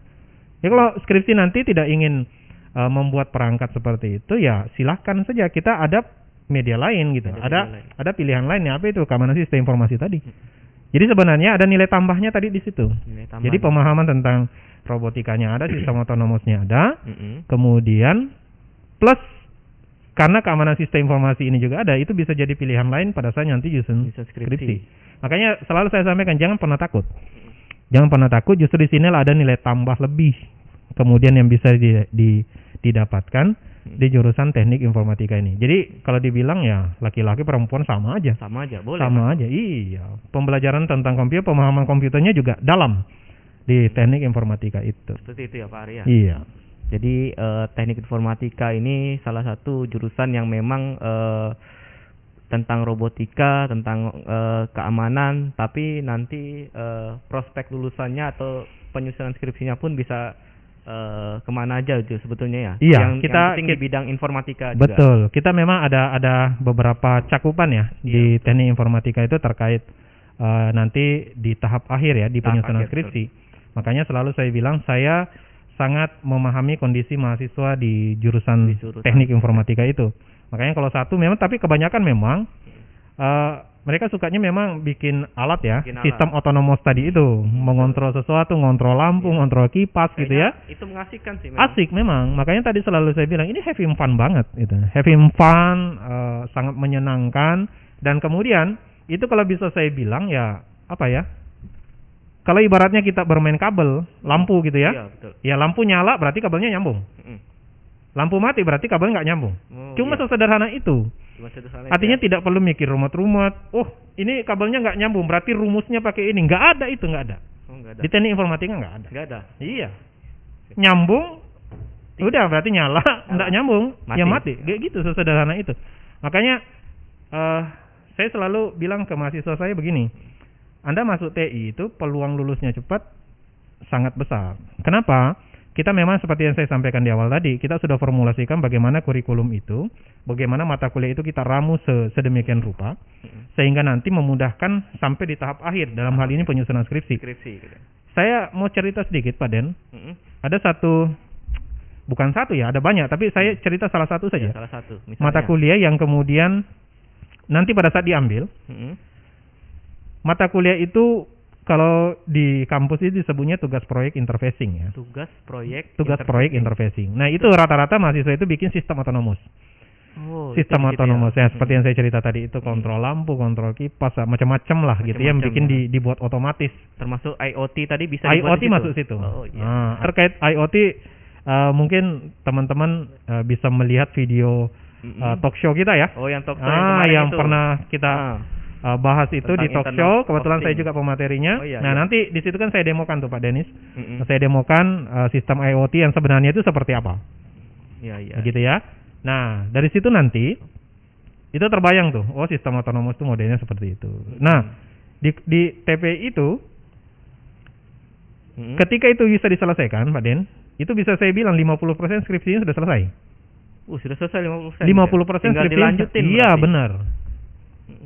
Ya 0.63 0.71
kalau 0.71 0.95
skripsi 1.03 1.35
nanti 1.35 1.67
tidak 1.67 1.91
ingin 1.91 2.23
uh, 2.73 2.87
membuat 2.87 3.35
perangkat 3.35 3.75
seperti 3.75 4.23
itu 4.23 4.39
ya 4.39 4.71
silahkan 4.79 5.27
saja 5.27 5.51
kita 5.51 5.75
ada 5.75 6.07
media 6.47 6.79
lain 6.79 7.11
gitu. 7.19 7.27
Ada 7.29 7.43
Ada 7.43 7.59
media 7.67 7.73
lain. 7.75 7.99
ada 7.99 8.11
pilihan 8.15 8.45
lain 8.47 8.61
ya 8.63 8.73
apa 8.79 8.85
itu 8.87 9.03
keamanan 9.03 9.35
sistem 9.35 9.67
informasi 9.67 9.99
tadi. 9.99 10.23
Jadi 10.93 11.05
sebenarnya 11.09 11.57
ada 11.57 11.65
nilai 11.65 11.89
tambahnya 11.89 12.29
tadi 12.29 12.53
di 12.53 12.61
situ. 12.61 12.85
Jadi 13.41 13.57
pemahaman 13.57 14.05
tentang 14.05 14.45
robotikanya 14.85 15.57
ada, 15.57 15.65
sistem 15.65 15.97
otonomosnya 16.05 16.69
ada, 16.69 17.01
kemudian 17.49 18.29
plus 19.01 19.17
karena 20.13 20.45
keamanan 20.45 20.77
sistem 20.77 21.09
informasi 21.09 21.49
ini 21.49 21.57
juga 21.57 21.81
ada, 21.81 21.97
itu 21.97 22.13
bisa 22.13 22.37
jadi 22.37 22.53
pilihan 22.53 22.85
lain 22.85 23.09
pada 23.17 23.33
saat 23.33 23.49
nanti 23.49 23.73
skripsi. 23.73 24.21
skripsi. 24.29 24.75
Makanya 25.25 25.65
selalu 25.65 25.89
saya 25.89 26.05
sampaikan 26.05 26.37
jangan 26.37 26.61
pernah 26.61 26.77
takut. 26.77 27.01
Jangan 27.93 28.09
pernah 28.09 28.29
takut, 28.33 28.57
justru 28.57 28.81
di 28.81 28.89
sini 28.89 29.05
ada 29.13 29.31
nilai 29.31 29.61
tambah 29.61 29.95
lebih. 30.01 30.33
Kemudian 30.97 31.37
yang 31.37 31.45
bisa 31.45 31.69
di- 31.77 32.09
di- 32.09 32.41
didapatkan 32.81 33.53
di 33.83 34.07
jurusan 34.09 34.55
teknik 34.55 34.79
informatika 34.81 35.35
ini. 35.37 35.59
Jadi 35.59 36.01
kalau 36.01 36.17
dibilang 36.17 36.63
ya 36.63 36.95
laki-laki 37.03 37.43
perempuan 37.45 37.83
sama 37.85 38.17
aja. 38.17 38.33
Sama 38.39 38.63
aja, 38.65 38.79
boleh. 38.79 38.99
sama 38.99 39.35
aja. 39.35 39.45
Iya. 39.45 40.17
Pembelajaran 40.31 40.87
tentang 40.87 41.19
komputer, 41.19 41.43
pemahaman 41.45 41.85
komputernya 41.85 42.31
juga 42.31 42.55
dalam 42.63 43.03
di 43.67 43.87
teknik 43.91 44.23
informatika 44.23 44.79
itu. 44.83 45.13
Seperti 45.19 45.51
itu 45.51 45.55
ya 45.63 45.67
Pak 45.67 45.81
Arya. 45.87 46.03
Iya. 46.07 46.37
Jadi 46.91 47.33
eh, 47.33 47.65
teknik 47.75 48.03
informatika 48.03 48.71
ini 48.75 49.17
salah 49.25 49.43
satu 49.43 49.87
jurusan 49.87 50.35
yang 50.35 50.47
memang 50.47 50.99
eh, 50.99 51.49
tentang 52.53 52.85
robotika, 52.85 53.65
tentang 53.65 54.13
eh, 54.13 54.63
keamanan, 54.69 55.57
tapi 55.57 55.99
nanti 55.99 56.69
eh, 56.69 57.11
prospek 57.25 57.73
lulusannya 57.73 58.29
atau 58.29 58.61
penyusunan 58.93 59.33
skripsinya 59.33 59.73
pun 59.73 59.97
bisa 59.97 60.37
eh, 60.85 61.41
ke 61.41 61.49
mana 61.49 61.81
aja 61.81 61.97
gitu 61.99 62.21
sebetulnya 62.21 62.59
ya. 62.61 62.73
Iya, 62.77 62.97
yang, 63.01 63.13
kita- 63.17 63.33
yang 63.33 63.49
penting 63.57 63.69
di 63.73 63.77
bidang 63.81 64.05
informatika 64.07 64.77
juga. 64.77 64.85
Betul. 64.85 65.17
Kita 65.33 65.49
memang 65.49 65.81
ada 65.81 66.13
ada 66.13 66.53
beberapa 66.61 67.25
cakupan 67.25 67.73
ya 67.73 67.85
di 67.99 68.37
teknik 68.37 68.69
informatika 68.69 69.25
itu 69.25 69.41
terkait 69.41 69.81
eh, 70.37 70.69
nanti 70.71 71.33
di 71.33 71.57
tahap 71.57 71.89
akhir 71.89 72.13
ya 72.13 72.27
di 72.29 72.37
Tahap 72.37 72.61
penyusunan 72.61 72.85
akhir, 72.85 72.89
skripsi. 72.93 73.23
Makanya 73.73 74.05
selalu 74.05 74.37
saya 74.37 74.53
bilang 74.53 74.85
saya 74.85 75.25
sangat 75.73 76.21
memahami 76.21 76.77
kondisi 76.77 77.17
mahasiswa 77.17 77.73
di 77.73 78.13
jurusan, 78.21 78.69
Di 78.69 78.77
jurusan. 78.77 79.01
teknik 79.01 79.33
informatika 79.33 79.81
itu. 79.81 80.13
Makanya 80.51 80.73
kalau 80.75 80.89
satu 80.91 81.13
memang 81.15 81.37
tapi 81.39 81.61
kebanyakan 81.61 82.01
memang 82.03 82.37
eh, 83.19 83.53
mereka 83.83 84.07
sukanya 84.07 84.39
memang 84.39 84.79
bikin 84.79 85.27
alat 85.35 85.59
ya, 85.59 85.77
Bikin 85.83 85.99
alat. 85.99 86.05
sistem 86.07 86.31
otonomos 86.31 86.79
tadi 86.87 87.11
itu, 87.11 87.43
mengontrol 87.43 88.15
sesuatu, 88.15 88.55
ngontrol 88.55 88.95
lampu, 88.95 89.27
ngontrol 89.27 89.67
kipas 89.67 90.15
gitu 90.15 90.31
ya. 90.31 90.55
Kayaknya 90.55 90.71
Itu 90.71 90.83
mengasihkan 90.87 91.33
sih 91.43 91.51
memang. 91.51 91.67
Asik 91.67 91.89
memang, 91.91 92.23
makanya 92.31 92.71
tadi 92.71 92.79
selalu 92.79 93.11
saya 93.11 93.27
bilang 93.27 93.51
ini 93.51 93.59
having 93.59 93.99
fun 93.99 94.15
banget 94.15 94.47
gitu. 94.55 94.79
Having 94.95 95.35
fun, 95.35 95.99
eh, 95.99 96.41
sangat 96.55 96.79
menyenangkan 96.79 97.67
dan 97.99 98.23
kemudian 98.23 98.79
itu 99.11 99.27
kalau 99.27 99.43
bisa 99.43 99.67
saya 99.75 99.91
bilang 99.91 100.31
ya 100.31 100.63
apa 100.87 101.05
ya? 101.11 101.27
Kalau 102.43 102.59
ibaratnya 102.59 102.99
kita 102.99 103.23
bermain 103.23 103.55
kabel, 103.55 104.03
lampu 104.23 104.59
gitu 104.67 104.75
ya. 104.75 104.91
Iya, 104.91 105.03
betul. 105.11 105.31
Ya 105.43 105.55
lampu 105.55 105.83
nyala 105.87 106.19
berarti 106.19 106.43
kabelnya 106.43 106.75
nyambung. 106.75 107.03
Mm-mm. 107.19 107.39
Lampu 108.13 108.37
mati 108.37 108.61
berarti 108.61 108.85
kabel 108.85 109.09
nggak 109.09 109.25
nyambung. 109.25 109.53
Oh, 109.73 109.97
Cuma 109.97 110.13
iya. 110.13 110.21
sesederhana 110.25 110.69
itu. 110.69 111.09
Cuma 111.37 111.49
sederhana 111.49 111.89
Artinya 111.89 112.17
ya. 112.21 112.21
tidak 112.21 112.39
perlu 112.45 112.61
mikir 112.61 112.85
rumet-rumet. 112.85 113.73
Oh, 113.73 113.89
ini 114.21 114.45
kabelnya 114.45 114.85
nggak 114.85 114.97
nyambung, 115.01 115.25
berarti 115.25 115.57
rumusnya 115.57 115.97
pakai 115.97 116.29
ini. 116.29 116.45
Nggak 116.45 116.63
ada 116.77 116.85
itu 116.93 117.09
nggak 117.09 117.23
ada. 117.25 117.37
Oh, 117.73 117.77
ada. 117.81 117.97
Di 117.97 118.07
teknik 118.13 118.37
informatika 118.37 118.73
nggak 118.77 118.93
ada. 119.01 119.07
Enggak 119.09 119.25
ada. 119.33 119.39
Iya. 119.57 119.89
Nyambung 120.77 121.41
udah 122.21 122.43
berarti 122.45 122.69
nyala, 122.69 123.01
enggak 123.33 123.49
nyambung, 123.49 123.83
Mati. 124.05 124.19
ya 124.21 124.25
mati. 124.29 124.53
Kayak 124.61 124.79
gitu 124.85 124.97
sesederhana 125.01 125.57
itu. 125.57 125.73
Makanya 126.21 126.61
eh 127.33 127.61
saya 128.13 128.29
selalu 128.29 128.77
bilang 128.77 129.09
ke 129.09 129.17
mahasiswa 129.17 129.57
saya 129.57 129.73
begini. 129.73 130.13
Anda 130.85 131.01
masuk 131.01 131.33
TI 131.33 131.73
itu 131.73 131.89
peluang 131.97 132.37
lulusnya 132.37 132.75
cepat 132.75 133.01
sangat 133.89 134.13
besar. 134.13 134.59
Kenapa? 134.85 135.33
Kita 135.73 135.89
memang 135.89 136.21
seperti 136.21 136.45
yang 136.45 136.53
saya 136.53 136.69
sampaikan 136.69 137.01
di 137.01 137.09
awal 137.09 137.33
tadi, 137.33 137.57
kita 137.57 137.81
sudah 137.81 137.97
formulasikan 137.97 138.61
bagaimana 138.61 139.01
kurikulum 139.01 139.49
itu, 139.57 139.89
bagaimana 140.21 140.61
mata 140.63 140.93
kuliah 140.93 141.17
itu 141.17 141.25
kita 141.25 141.41
ramu 141.41 141.81
se- 141.81 142.13
sedemikian 142.13 142.61
rupa 142.61 142.93
sehingga 143.57 143.81
nanti 143.81 144.13
memudahkan 144.13 145.01
sampai 145.01 145.25
di 145.25 145.35
tahap 145.35 145.65
akhir 145.65 145.97
dalam 145.97 146.13
hal 146.21 146.29
ini 146.29 146.45
penyusunan 146.45 146.85
skripsi. 146.85 147.17
Skripsi 147.17 147.51
gitu. 147.57 147.75
Saya 148.13 148.53
mau 148.53 148.69
cerita 148.69 149.01
sedikit 149.09 149.41
Pak 149.41 149.49
Den. 149.49 149.73
Mm-mm. 149.89 150.13
Ada 150.45 150.61
satu 150.61 151.09
bukan 152.05 152.29
satu 152.37 152.53
ya, 152.53 152.69
ada 152.69 152.77
banyak, 152.77 153.09
tapi 153.09 153.33
saya 153.33 153.57
cerita 153.57 153.89
salah 153.89 154.05
satu 154.05 154.29
Ya, 154.29 154.33
saja. 154.37 154.49
salah 154.53 154.69
satu. 154.69 155.01
Misalnya. 155.09 155.25
Mata 155.25 155.41
kuliah 155.41 155.81
yang 155.81 155.97
kemudian 155.97 156.61
nanti 157.49 157.73
pada 157.73 157.89
saat 157.89 158.05
diambil, 158.05 158.45
Mm-mm. 158.69 158.93
mata 160.21 160.45
kuliah 160.53 160.77
itu 160.77 161.25
kalau 161.63 162.15
di 162.27 162.67
kampus 162.67 162.99
itu 163.03 163.23
disebutnya 163.23 163.55
tugas 163.55 163.83
proyek 163.87 164.15
interfacing 164.15 164.71
ya. 164.83 164.87
Tugas 164.91 165.31
proyek. 165.47 165.95
Tugas 165.95 166.19
interfacing. 166.19 166.27
proyek 166.27 166.51
interfacing. 166.53 167.09
Nah, 167.15 167.27
itu 167.31 167.47
rata-rata 167.47 167.95
mahasiswa 167.97 168.35
itu 168.35 168.45
bikin 168.45 168.69
sistem 168.69 168.99
otonomos. 168.99 169.39
Oh, 170.13 170.53
sistem 170.53 170.85
situ 170.85 170.93
otonomos 170.93 171.33
ya, 171.33 171.49
Hmm. 171.49 171.57
seperti 171.57 171.71
yang 171.73 171.83
saya 171.89 171.95
cerita 171.97 172.19
tadi 172.21 172.45
itu 172.45 172.61
kontrol 172.61 173.01
lampu, 173.01 173.33
kontrol 173.33 173.73
kipas, 173.73 174.13
macam-macam 174.29 174.77
lah 174.85 174.97
gitu 175.01 175.17
ya, 175.17 175.33
yang 175.33 175.41
bikin 175.41 175.65
ya. 175.65 175.69
di, 175.73 175.79
dibuat 175.89 176.21
otomatis. 176.21 176.69
Termasuk 177.01 177.33
IoT 177.33 177.89
tadi 177.89 178.05
bisa 178.05 178.29
IoT 178.29 178.61
di 178.61 178.69
situ? 178.69 178.73
masuk 178.77 178.91
situ. 178.93 179.15
Oh, 179.17 179.41
iya. 179.49 179.57
Nah, 179.57 179.97
terkait 180.05 180.37
IoT 180.37 180.75
eh, 181.43 181.71
mungkin 181.73 182.29
teman-teman 182.45 183.09
eh, 183.25 183.41
bisa 183.41 183.73
melihat 183.73 184.13
video 184.13 184.69
eh, 185.01 185.35
talk 185.41 185.57
show 185.57 185.73
kita 185.73 185.97
ya. 185.97 186.13
Oh, 186.13 186.29
yang 186.29 186.45
talk 186.45 186.61
show 186.61 186.69
ah, 186.69 187.01
yang 187.09 187.33
itu. 187.33 187.37
pernah 187.39 187.65
kita 187.89 188.11
Ah. 188.13 188.37
Eh, 188.83 188.97
bahas 188.99 189.31
itu 189.31 189.47
Tentang 189.47 189.63
di 189.63 189.67
talk 189.71 189.87
show. 189.95 190.27
Kebetulan 190.27 190.59
saya 190.59 190.75
Things. 190.75 190.81
juga 190.83 190.91
pematerinya. 190.91 191.53
Oh, 191.63 191.65
iya, 191.65 191.79
nah, 191.79 191.95
iya. 191.95 191.99
nanti 192.03 192.17
di 192.29 192.39
situ 192.43 192.59
kan 192.59 192.69
saya 192.69 192.83
demokan 192.83 193.23
tuh 193.23 193.31
Pak 193.31 193.41
Denis. 193.41 193.67
Mm-mm. 193.95 194.27
Saya 194.27 194.43
demokan 194.43 194.85
eh, 195.07 195.27
sistem 195.31 195.63
IoT 195.63 195.93
yang 195.95 196.11
sebenarnya 196.11 196.51
itu 196.51 196.61
seperti 196.61 196.91
apa. 196.93 197.17
Iya, 198.03 198.15
iya. 198.19 198.35
Begitu 198.43 198.59
ya. 198.59 198.83
Nah, 199.23 199.71
dari 199.71 199.87
situ 199.89 200.11
nanti 200.11 200.59
itu 201.53 201.65
terbayang 201.69 202.09
tuh, 202.11 202.25
oh 202.33 202.49
sistem 202.49 202.81
otonomos 202.81 203.15
itu 203.15 203.23
modelnya 203.23 203.61
seperti 203.61 203.93
itu. 203.95 204.11
Nah, 204.41 204.73
di 205.21 205.31
di 205.47 205.61
TPI 205.85 206.33
itu 206.33 206.59
Mm-mm. 208.59 208.75
ketika 208.81 209.07
itu 209.07 209.23
bisa 209.29 209.47
diselesaikan, 209.47 210.11
Pak 210.11 210.23
Den, 210.25 210.49
itu 210.81 210.91
bisa 210.97 211.13
saya 211.15 211.29
bilang 211.31 211.53
50% 211.55 212.25
skripsinya 212.25 212.65
sudah 212.65 212.75
selesai. 212.75 213.01
Uh, 213.85 213.99
sudah 214.01 214.17
selesai 214.17 214.41
50%. 214.41 214.81
50% 214.81 214.89
Tinggal 214.89 215.13
skripsinya 215.13 215.69
dilanjutin. 215.69 216.23
Iya, 216.25 216.49
berarti. 216.51 216.63
benar. 216.65 216.89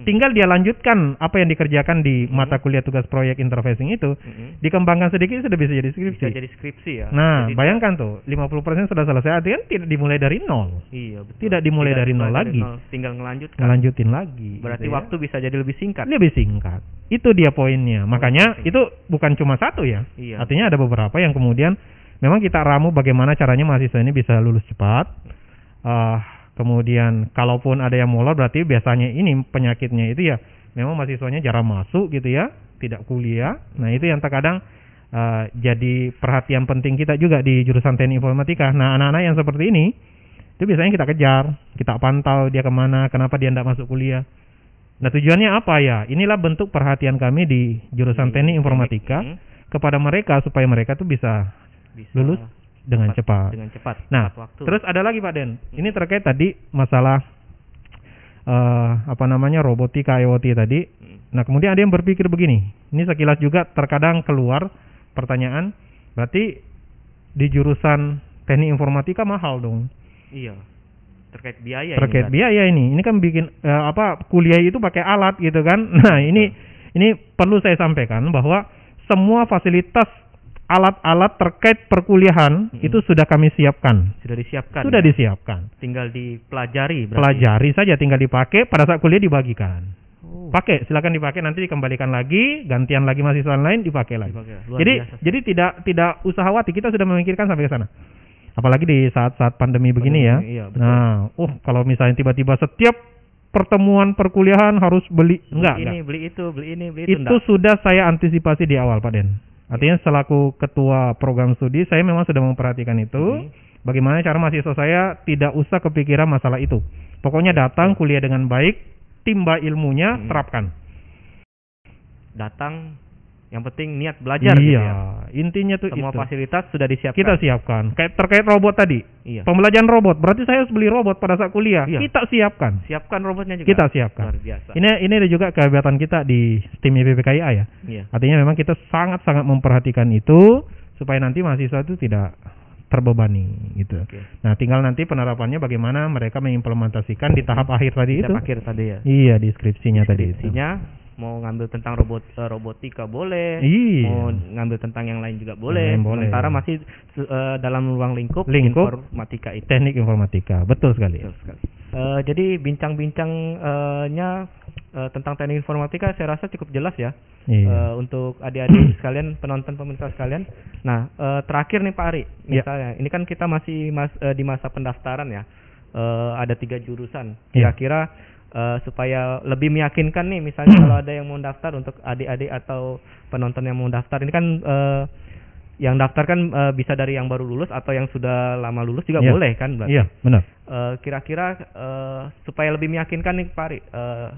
Tinggal 0.04 0.32
dia 0.32 0.46
lanjutkan 0.46 1.16
apa 1.18 1.36
yang 1.38 1.48
dikerjakan 1.48 2.00
di 2.00 2.26
mata 2.28 2.58
kuliah 2.58 2.80
tugas 2.80 3.04
proyek 3.06 3.38
interfacing 3.38 3.90
itu, 3.90 4.16
Mm-mm. 4.16 4.60
dikembangkan 4.60 5.10
sedikit 5.10 5.44
sudah 5.44 5.54
bisa 5.54 5.74
jadi 5.74 5.90
skripsi. 5.90 6.16
bisa 6.18 6.32
jadi 6.32 6.48
skripsi 6.50 6.92
ya 6.96 7.08
Nah, 7.10 7.48
Jadi- 7.48 7.56
bayangkan 7.56 7.92
tuh, 7.94 8.14
50% 8.24 8.88
sudah 8.88 9.04
selesai, 9.04 9.32
artinya 9.38 9.60
tidak 9.66 9.88
dimulai 9.88 10.16
dari 10.16 10.40
nol. 10.40 10.84
iya 10.90 11.22
betul 11.22 11.40
Tidak 11.40 11.60
dimulai 11.60 11.92
dari 11.92 12.12
nol 12.12 12.30
lagi. 12.30 12.62
tinggal 12.88 13.14
ngelanjutkan 13.14 13.60
Ngelanjutin 13.60 14.10
lagi. 14.10 14.52
berarti 14.58 14.84
gitu 14.84 14.92
ya. 14.92 14.96
waktu 14.96 15.14
bisa 15.18 15.36
jadi 15.38 15.56
lebih 15.56 15.76
singkat 15.76 16.06
lebih 16.06 16.32
singkat. 16.32 16.80
Itu 17.08 17.32
dia 17.32 17.52
poinnya. 17.52 18.04
Makanya 18.04 18.60
penting. 18.60 18.68
itu 18.68 18.82
bukan 19.08 19.32
cuma 19.36 19.56
satu 19.56 19.84
ya. 19.84 20.04
Iya. 20.16 20.40
Artinya 20.40 20.68
ada 20.68 20.76
beberapa 20.76 21.16
yang 21.18 21.32
kemudian 21.32 21.76
memang 22.18 22.40
kita 22.40 22.60
ramu 22.60 22.90
bagaimana 22.90 23.34
caranya 23.34 23.64
mahasiswa 23.64 24.00
ini 24.00 24.12
bisa 24.12 24.40
lulus 24.40 24.64
cepat. 24.66 25.08
Ah, 25.82 26.37
kemudian 26.58 27.30
kalaupun 27.32 27.80
ada 27.80 27.94
yang 27.94 28.10
molor 28.10 28.34
berarti 28.34 28.66
biasanya 28.66 29.14
ini 29.14 29.46
penyakitnya 29.46 30.12
itu 30.12 30.34
ya 30.34 30.42
memang 30.74 30.98
mahasiswanya 30.98 31.42
jarang 31.42 31.66
masuk 31.66 32.10
gitu 32.14 32.34
ya, 32.34 32.54
tidak 32.82 33.06
kuliah. 33.06 33.58
Nah, 33.78 33.90
itu 33.94 34.10
yang 34.10 34.22
terkadang 34.22 34.62
ah, 35.14 35.50
jadi 35.54 36.14
perhatian 36.14 36.70
penting 36.70 36.98
kita 36.98 37.18
juga 37.18 37.42
di 37.42 37.66
jurusan 37.66 37.98
teknik 37.98 38.22
informatika. 38.22 38.70
Nah, 38.74 38.98
anak-anak 38.98 39.22
yang 39.26 39.36
seperti 39.38 39.70
ini 39.70 39.86
itu 40.58 40.66
biasanya 40.66 40.90
kita 40.94 41.06
kejar, 41.06 41.44
kita 41.78 42.02
pantau 42.02 42.50
dia 42.50 42.66
ke 42.66 42.74
mana, 42.74 43.10
kenapa 43.14 43.38
dia 43.38 43.54
tidak 43.54 43.78
masuk 43.78 43.86
kuliah. 43.90 44.26
Nah 44.98 45.14
tujuannya 45.14 45.54
apa 45.54 45.78
ya? 45.78 45.98
Inilah 46.10 46.42
bentuk 46.42 46.74
perhatian 46.74 47.22
kami 47.22 47.46
di 47.46 47.62
jurusan 47.94 48.34
teknik 48.34 48.58
informatika 48.58 49.22
Hmm, 49.22 49.38
kepada 49.70 50.02
mereka 50.02 50.42
supaya 50.42 50.66
mereka 50.66 50.98
tuh 50.98 51.06
bisa 51.06 51.54
bisa 51.94 52.14
lulus 52.18 52.42
dengan 52.88 53.12
cepat. 53.12 53.52
dengan 53.52 53.68
cepat 53.68 53.96
Nah, 54.08 54.32
waktu 54.32 54.64
terus 54.64 54.82
ada 54.88 55.04
lagi 55.04 55.20
Pak 55.20 55.34
Den. 55.36 55.60
Ini 55.76 55.92
terkait 55.92 56.24
tadi 56.24 56.56
masalah 56.72 57.20
eh 58.48 58.92
apa 59.04 59.26
namanya 59.28 59.60
robotika 59.60 60.16
IoT 60.24 60.56
tadi. 60.56 60.80
Hmm. 60.88 61.20
Nah 61.36 61.44
kemudian 61.44 61.76
ada 61.76 61.84
yang 61.84 61.92
berpikir 61.92 62.32
begini. 62.32 62.64
Ini 62.96 63.04
sekilas 63.04 63.44
juga 63.44 63.68
terkadang 63.68 64.24
keluar 64.24 64.72
pertanyaan. 65.12 65.76
Berarti 66.16 66.64
di 67.36 67.46
jurusan 67.52 68.24
teknik 68.48 68.72
informatika 68.72 69.28
mahal 69.28 69.60
dong. 69.60 69.92
iya 70.28 70.56
terkait 71.32 71.60
biaya 71.60 71.94
ini 71.96 72.00
terkait 72.02 72.26
kan. 72.28 72.34
biaya 72.34 72.62
ini 72.72 72.86
ini 72.96 73.02
kan 73.04 73.20
bikin 73.20 73.46
eh, 73.62 73.84
apa 73.92 74.26
kuliah 74.32 74.58
itu 74.64 74.80
pakai 74.80 75.04
alat 75.04 75.36
gitu 75.44 75.60
kan 75.62 75.80
nah 76.02 76.18
ini 76.18 76.50
ini 76.96 77.14
perlu 77.14 77.60
saya 77.60 77.76
sampaikan 77.78 78.32
bahwa 78.32 78.66
semua 79.06 79.46
fasilitas 79.46 80.08
alat-alat 80.68 81.40
terkait 81.40 81.88
perkuliahan 81.88 82.68
Mm-mm. 82.72 82.84
itu 82.84 83.00
sudah 83.08 83.24
kami 83.24 83.48
siapkan 83.56 84.12
sudah 84.20 84.36
disiapkan 84.36 84.82
sudah 84.84 85.02
ya? 85.02 85.08
disiapkan 85.08 85.60
tinggal 85.80 86.12
dipelajari 86.12 87.08
berarti. 87.08 87.20
pelajari 87.20 87.70
saja 87.72 87.94
tinggal 87.96 88.20
dipakai 88.20 88.68
pada 88.68 88.84
saat 88.84 89.00
kuliah 89.00 89.24
dibagikan 89.24 89.84
Oh, 90.28 90.52
pakai 90.52 90.84
silakan 90.90 91.16
dipakai 91.16 91.40
nanti 91.40 91.64
dikembalikan 91.64 92.12
lagi 92.12 92.68
gantian 92.68 93.08
lagi 93.08 93.24
mahasiswa 93.24 93.56
lain 93.56 93.80
dipakai 93.80 94.20
lagi 94.20 94.36
dipakai. 94.36 94.68
Luar 94.68 94.80
jadi 94.84 94.94
biasa. 95.00 95.16
jadi 95.24 95.38
tidak 95.46 95.72
tidak 95.88 96.12
usah 96.28 96.44
khawatir 96.44 96.74
kita 96.76 96.92
sudah 96.92 97.06
memikirkan 97.08 97.48
sampai 97.48 97.64
ke 97.64 97.72
sana 97.72 97.88
apalagi 98.52 98.84
di 98.84 99.08
saat-saat 99.14 99.56
pandemi 99.56 99.96
begini 99.96 100.28
ya 100.28 100.42
Pandemi, 100.42 100.52
iya, 100.58 100.66
betul. 100.68 100.82
nah 100.84 101.32
oh 101.32 101.52
kalau 101.64 101.88
misalnya 101.88 102.18
tiba-tiba 102.20 102.60
setiap 102.60 102.98
pertemuan 103.56 104.18
perkuliahan 104.20 104.76
harus 104.84 105.06
beli 105.08 105.40
enggak 105.48 105.80
ini 105.80 106.04
enggak 106.04 106.08
beli 106.12 106.20
itu 106.28 106.44
beli 106.52 106.68
ini 106.76 106.86
beli 106.92 107.04
itu, 107.08 107.12
itu 107.14 107.24
enggak. 107.24 107.46
sudah 107.48 107.76
saya 107.86 108.04
antisipasi 108.12 108.68
di 108.68 108.76
awal 108.76 109.00
Pak 109.00 109.12
Den 109.16 109.38
artinya 109.68 110.00
selaku 110.00 110.56
ketua 110.56 111.16
program 111.20 111.56
studi 111.60 111.84
saya 111.92 112.04
memang 112.04 112.24
sudah 112.24 112.40
memperhatikan 112.40 112.96
itu 113.00 113.20
Mhm. 113.20 113.84
bagaimana 113.84 114.24
cara 114.24 114.40
mahasiswa 114.40 114.74
saya 114.76 115.20
tidak 115.28 115.52
usah 115.56 115.84
kepikiran 115.84 116.28
masalah 116.28 116.60
itu 116.60 116.80
pokoknya 117.20 117.52
datang 117.52 117.96
kuliah 117.96 118.24
dengan 118.24 118.48
baik 118.48 118.80
timba 119.28 119.60
ilmunya 119.60 120.16
Mhm. 120.16 120.28
terapkan 120.32 120.64
datang 122.38 122.96
yang 123.48 123.64
penting 123.64 123.96
niat 123.96 124.20
belajar 124.20 124.60
gitu 124.60 124.76
iya. 124.76 124.84
ya. 124.84 124.94
intinya 125.32 125.80
tuh 125.80 125.88
semua 125.88 126.12
itu. 126.12 126.20
fasilitas 126.20 126.68
sudah 126.68 126.84
disiapkan. 126.84 127.16
Kita 127.16 127.34
siapkan. 127.40 127.84
Kayak 127.96 128.20
terkait 128.20 128.44
robot 128.44 128.76
tadi. 128.76 129.00
Iya. 129.24 129.48
Pembelajaran 129.48 129.88
robot. 129.88 130.20
Berarti 130.20 130.44
saya 130.44 130.64
harus 130.64 130.72
beli 130.76 130.92
robot 130.92 131.16
pada 131.16 131.40
saat 131.40 131.56
kuliah. 131.56 131.88
Iya. 131.88 132.04
kita 132.04 132.28
siapkan. 132.28 132.84
Siapkan 132.92 133.24
robotnya 133.24 133.56
juga. 133.56 133.68
Kita 133.72 133.86
siapkan. 133.88 134.36
Luar 134.36 134.40
biasa. 134.44 134.72
Ini 134.76 134.90
ini 135.00 135.14
ada 135.16 135.28
juga 135.32 135.48
kehebatan 135.56 135.96
kita 135.96 136.28
di 136.28 136.60
tim 136.84 136.92
IPPKIA 136.92 137.48
ya. 137.56 137.66
Iya. 137.88 138.04
Artinya 138.12 138.44
memang 138.44 138.60
kita 138.60 138.76
sangat 138.92 139.24
sangat 139.24 139.48
memperhatikan 139.48 140.12
itu 140.12 140.68
supaya 141.00 141.24
nanti 141.24 141.40
mahasiswa 141.40 141.88
itu 141.88 141.96
tidak 141.96 142.36
terbebani 142.92 143.76
gitu. 143.80 144.04
Oke. 144.04 144.20
Nah 144.44 144.60
tinggal 144.60 144.84
nanti 144.84 145.08
penerapannya 145.08 145.60
bagaimana 145.60 146.08
mereka 146.12 146.44
mengimplementasikan 146.44 147.32
di 147.32 147.48
tahap 147.48 147.72
akhir 147.72 147.96
tadi 147.96 148.20
kita 148.20 148.28
itu. 148.28 148.34
akhir 148.36 148.58
tadi 148.64 148.84
ya. 148.92 149.00
Iya 149.08 149.36
di 149.40 149.50
skripsinya 149.56 150.04
tadi 150.04 150.36
itu. 150.36 150.36
Deskripsinya 150.36 150.68
mau 151.18 151.38
ngambil 151.40 151.66
tentang 151.68 151.94
robot 151.94 152.22
eh, 152.32 152.46
robotika 152.46 153.04
boleh 153.04 153.58
iya 153.60 154.06
mau 154.06 154.30
ngambil 154.30 154.78
tentang 154.80 155.06
yang 155.06 155.18
lain 155.18 155.38
juga 155.38 155.54
boleh 155.54 155.98
boleh. 155.98 156.26
sementara 156.26 156.48
masih 156.48 156.78
eh, 157.18 157.56
dalam 157.58 157.90
ruang 157.92 158.14
lingkup, 158.14 158.46
Lingkup. 158.46 158.86
informatika 158.88 159.50
itu 159.52 159.66
teknik 159.66 159.94
informatika 159.94 160.62
betul 160.64 160.94
sekali 160.94 161.18
Betul 161.20 161.34
sekali. 161.42 161.62
Eh, 161.90 162.20
jadi 162.24 162.46
bincang-bincangnya 163.28 164.30
eh, 164.94 165.10
tentang 165.10 165.34
teknik 165.36 165.58
informatika 165.58 166.14
saya 166.14 166.34
rasa 166.34 166.48
cukup 166.48 166.70
jelas 166.72 166.94
ya 166.96 167.12
iya 167.48 167.66
Eh, 167.66 167.94
untuk 167.96 168.36
adik-adik 168.40 168.76
sekalian 169.00 169.40
penonton 169.40 169.74
pemirsa 169.74 170.12
sekalian. 170.12 170.44
Nah 170.84 171.08
eh, 171.10 171.42
terakhir 171.44 171.80
nih 171.80 171.96
Pak 171.96 172.06
Ari, 172.06 172.24
Ya. 172.46 172.60
misalnya 172.60 172.90
ini 172.96 173.08
kan 173.08 173.24
kita 173.24 173.48
masih 173.48 173.88
mas, 173.90 174.12
eh, 174.20 174.32
di 174.32 174.44
masa 174.44 174.68
pendaftaran 174.68 175.28
ya, 175.28 175.44
Eh, 175.88 176.32
ada 176.36 176.52
tiga 176.54 176.76
jurusan. 176.78 177.40
Ya. 177.50 177.72
Kira-kira 177.72 178.12
eh, 178.50 178.78
supaya 178.82 179.22
lebih 179.42 179.70
meyakinkan 179.70 180.26
nih, 180.26 180.42
misalnya 180.42 180.76
kalau 180.78 180.98
ada 180.98 181.12
yang 181.12 181.26
mau 181.26 181.38
daftar 181.38 181.72
untuk 181.74 181.96
adik-adik 182.02 182.48
atau 182.50 183.00
penonton 183.28 183.64
yang 183.64 183.76
mau 183.76 183.88
daftar, 183.88 184.20
ini 184.20 184.30
kan 184.30 184.46
eh, 184.60 185.04
yang 185.78 185.94
daftar 185.96 186.26
kan 186.26 186.40
eh, 186.48 186.72
bisa 186.74 186.94
dari 186.94 187.14
yang 187.14 187.26
baru 187.26 187.44
lulus 187.44 187.70
atau 187.70 187.92
yang 187.92 188.08
sudah 188.08 188.58
lama 188.58 188.82
lulus 188.82 189.06
juga 189.06 189.20
Ya. 189.20 189.30
boleh 189.30 189.52
kan? 189.54 189.76
berarti? 189.76 189.94
iya 189.94 190.06
benar 190.20 190.44
Eh, 190.68 190.94
kira-kira 191.00 191.46
eh, 191.56 192.22
supaya 192.44 192.70
lebih 192.70 192.90
meyakinkan 192.90 193.34
nih 193.34 193.48
Pak 193.48 193.66
Ari, 193.66 193.80
eh, 193.80 194.30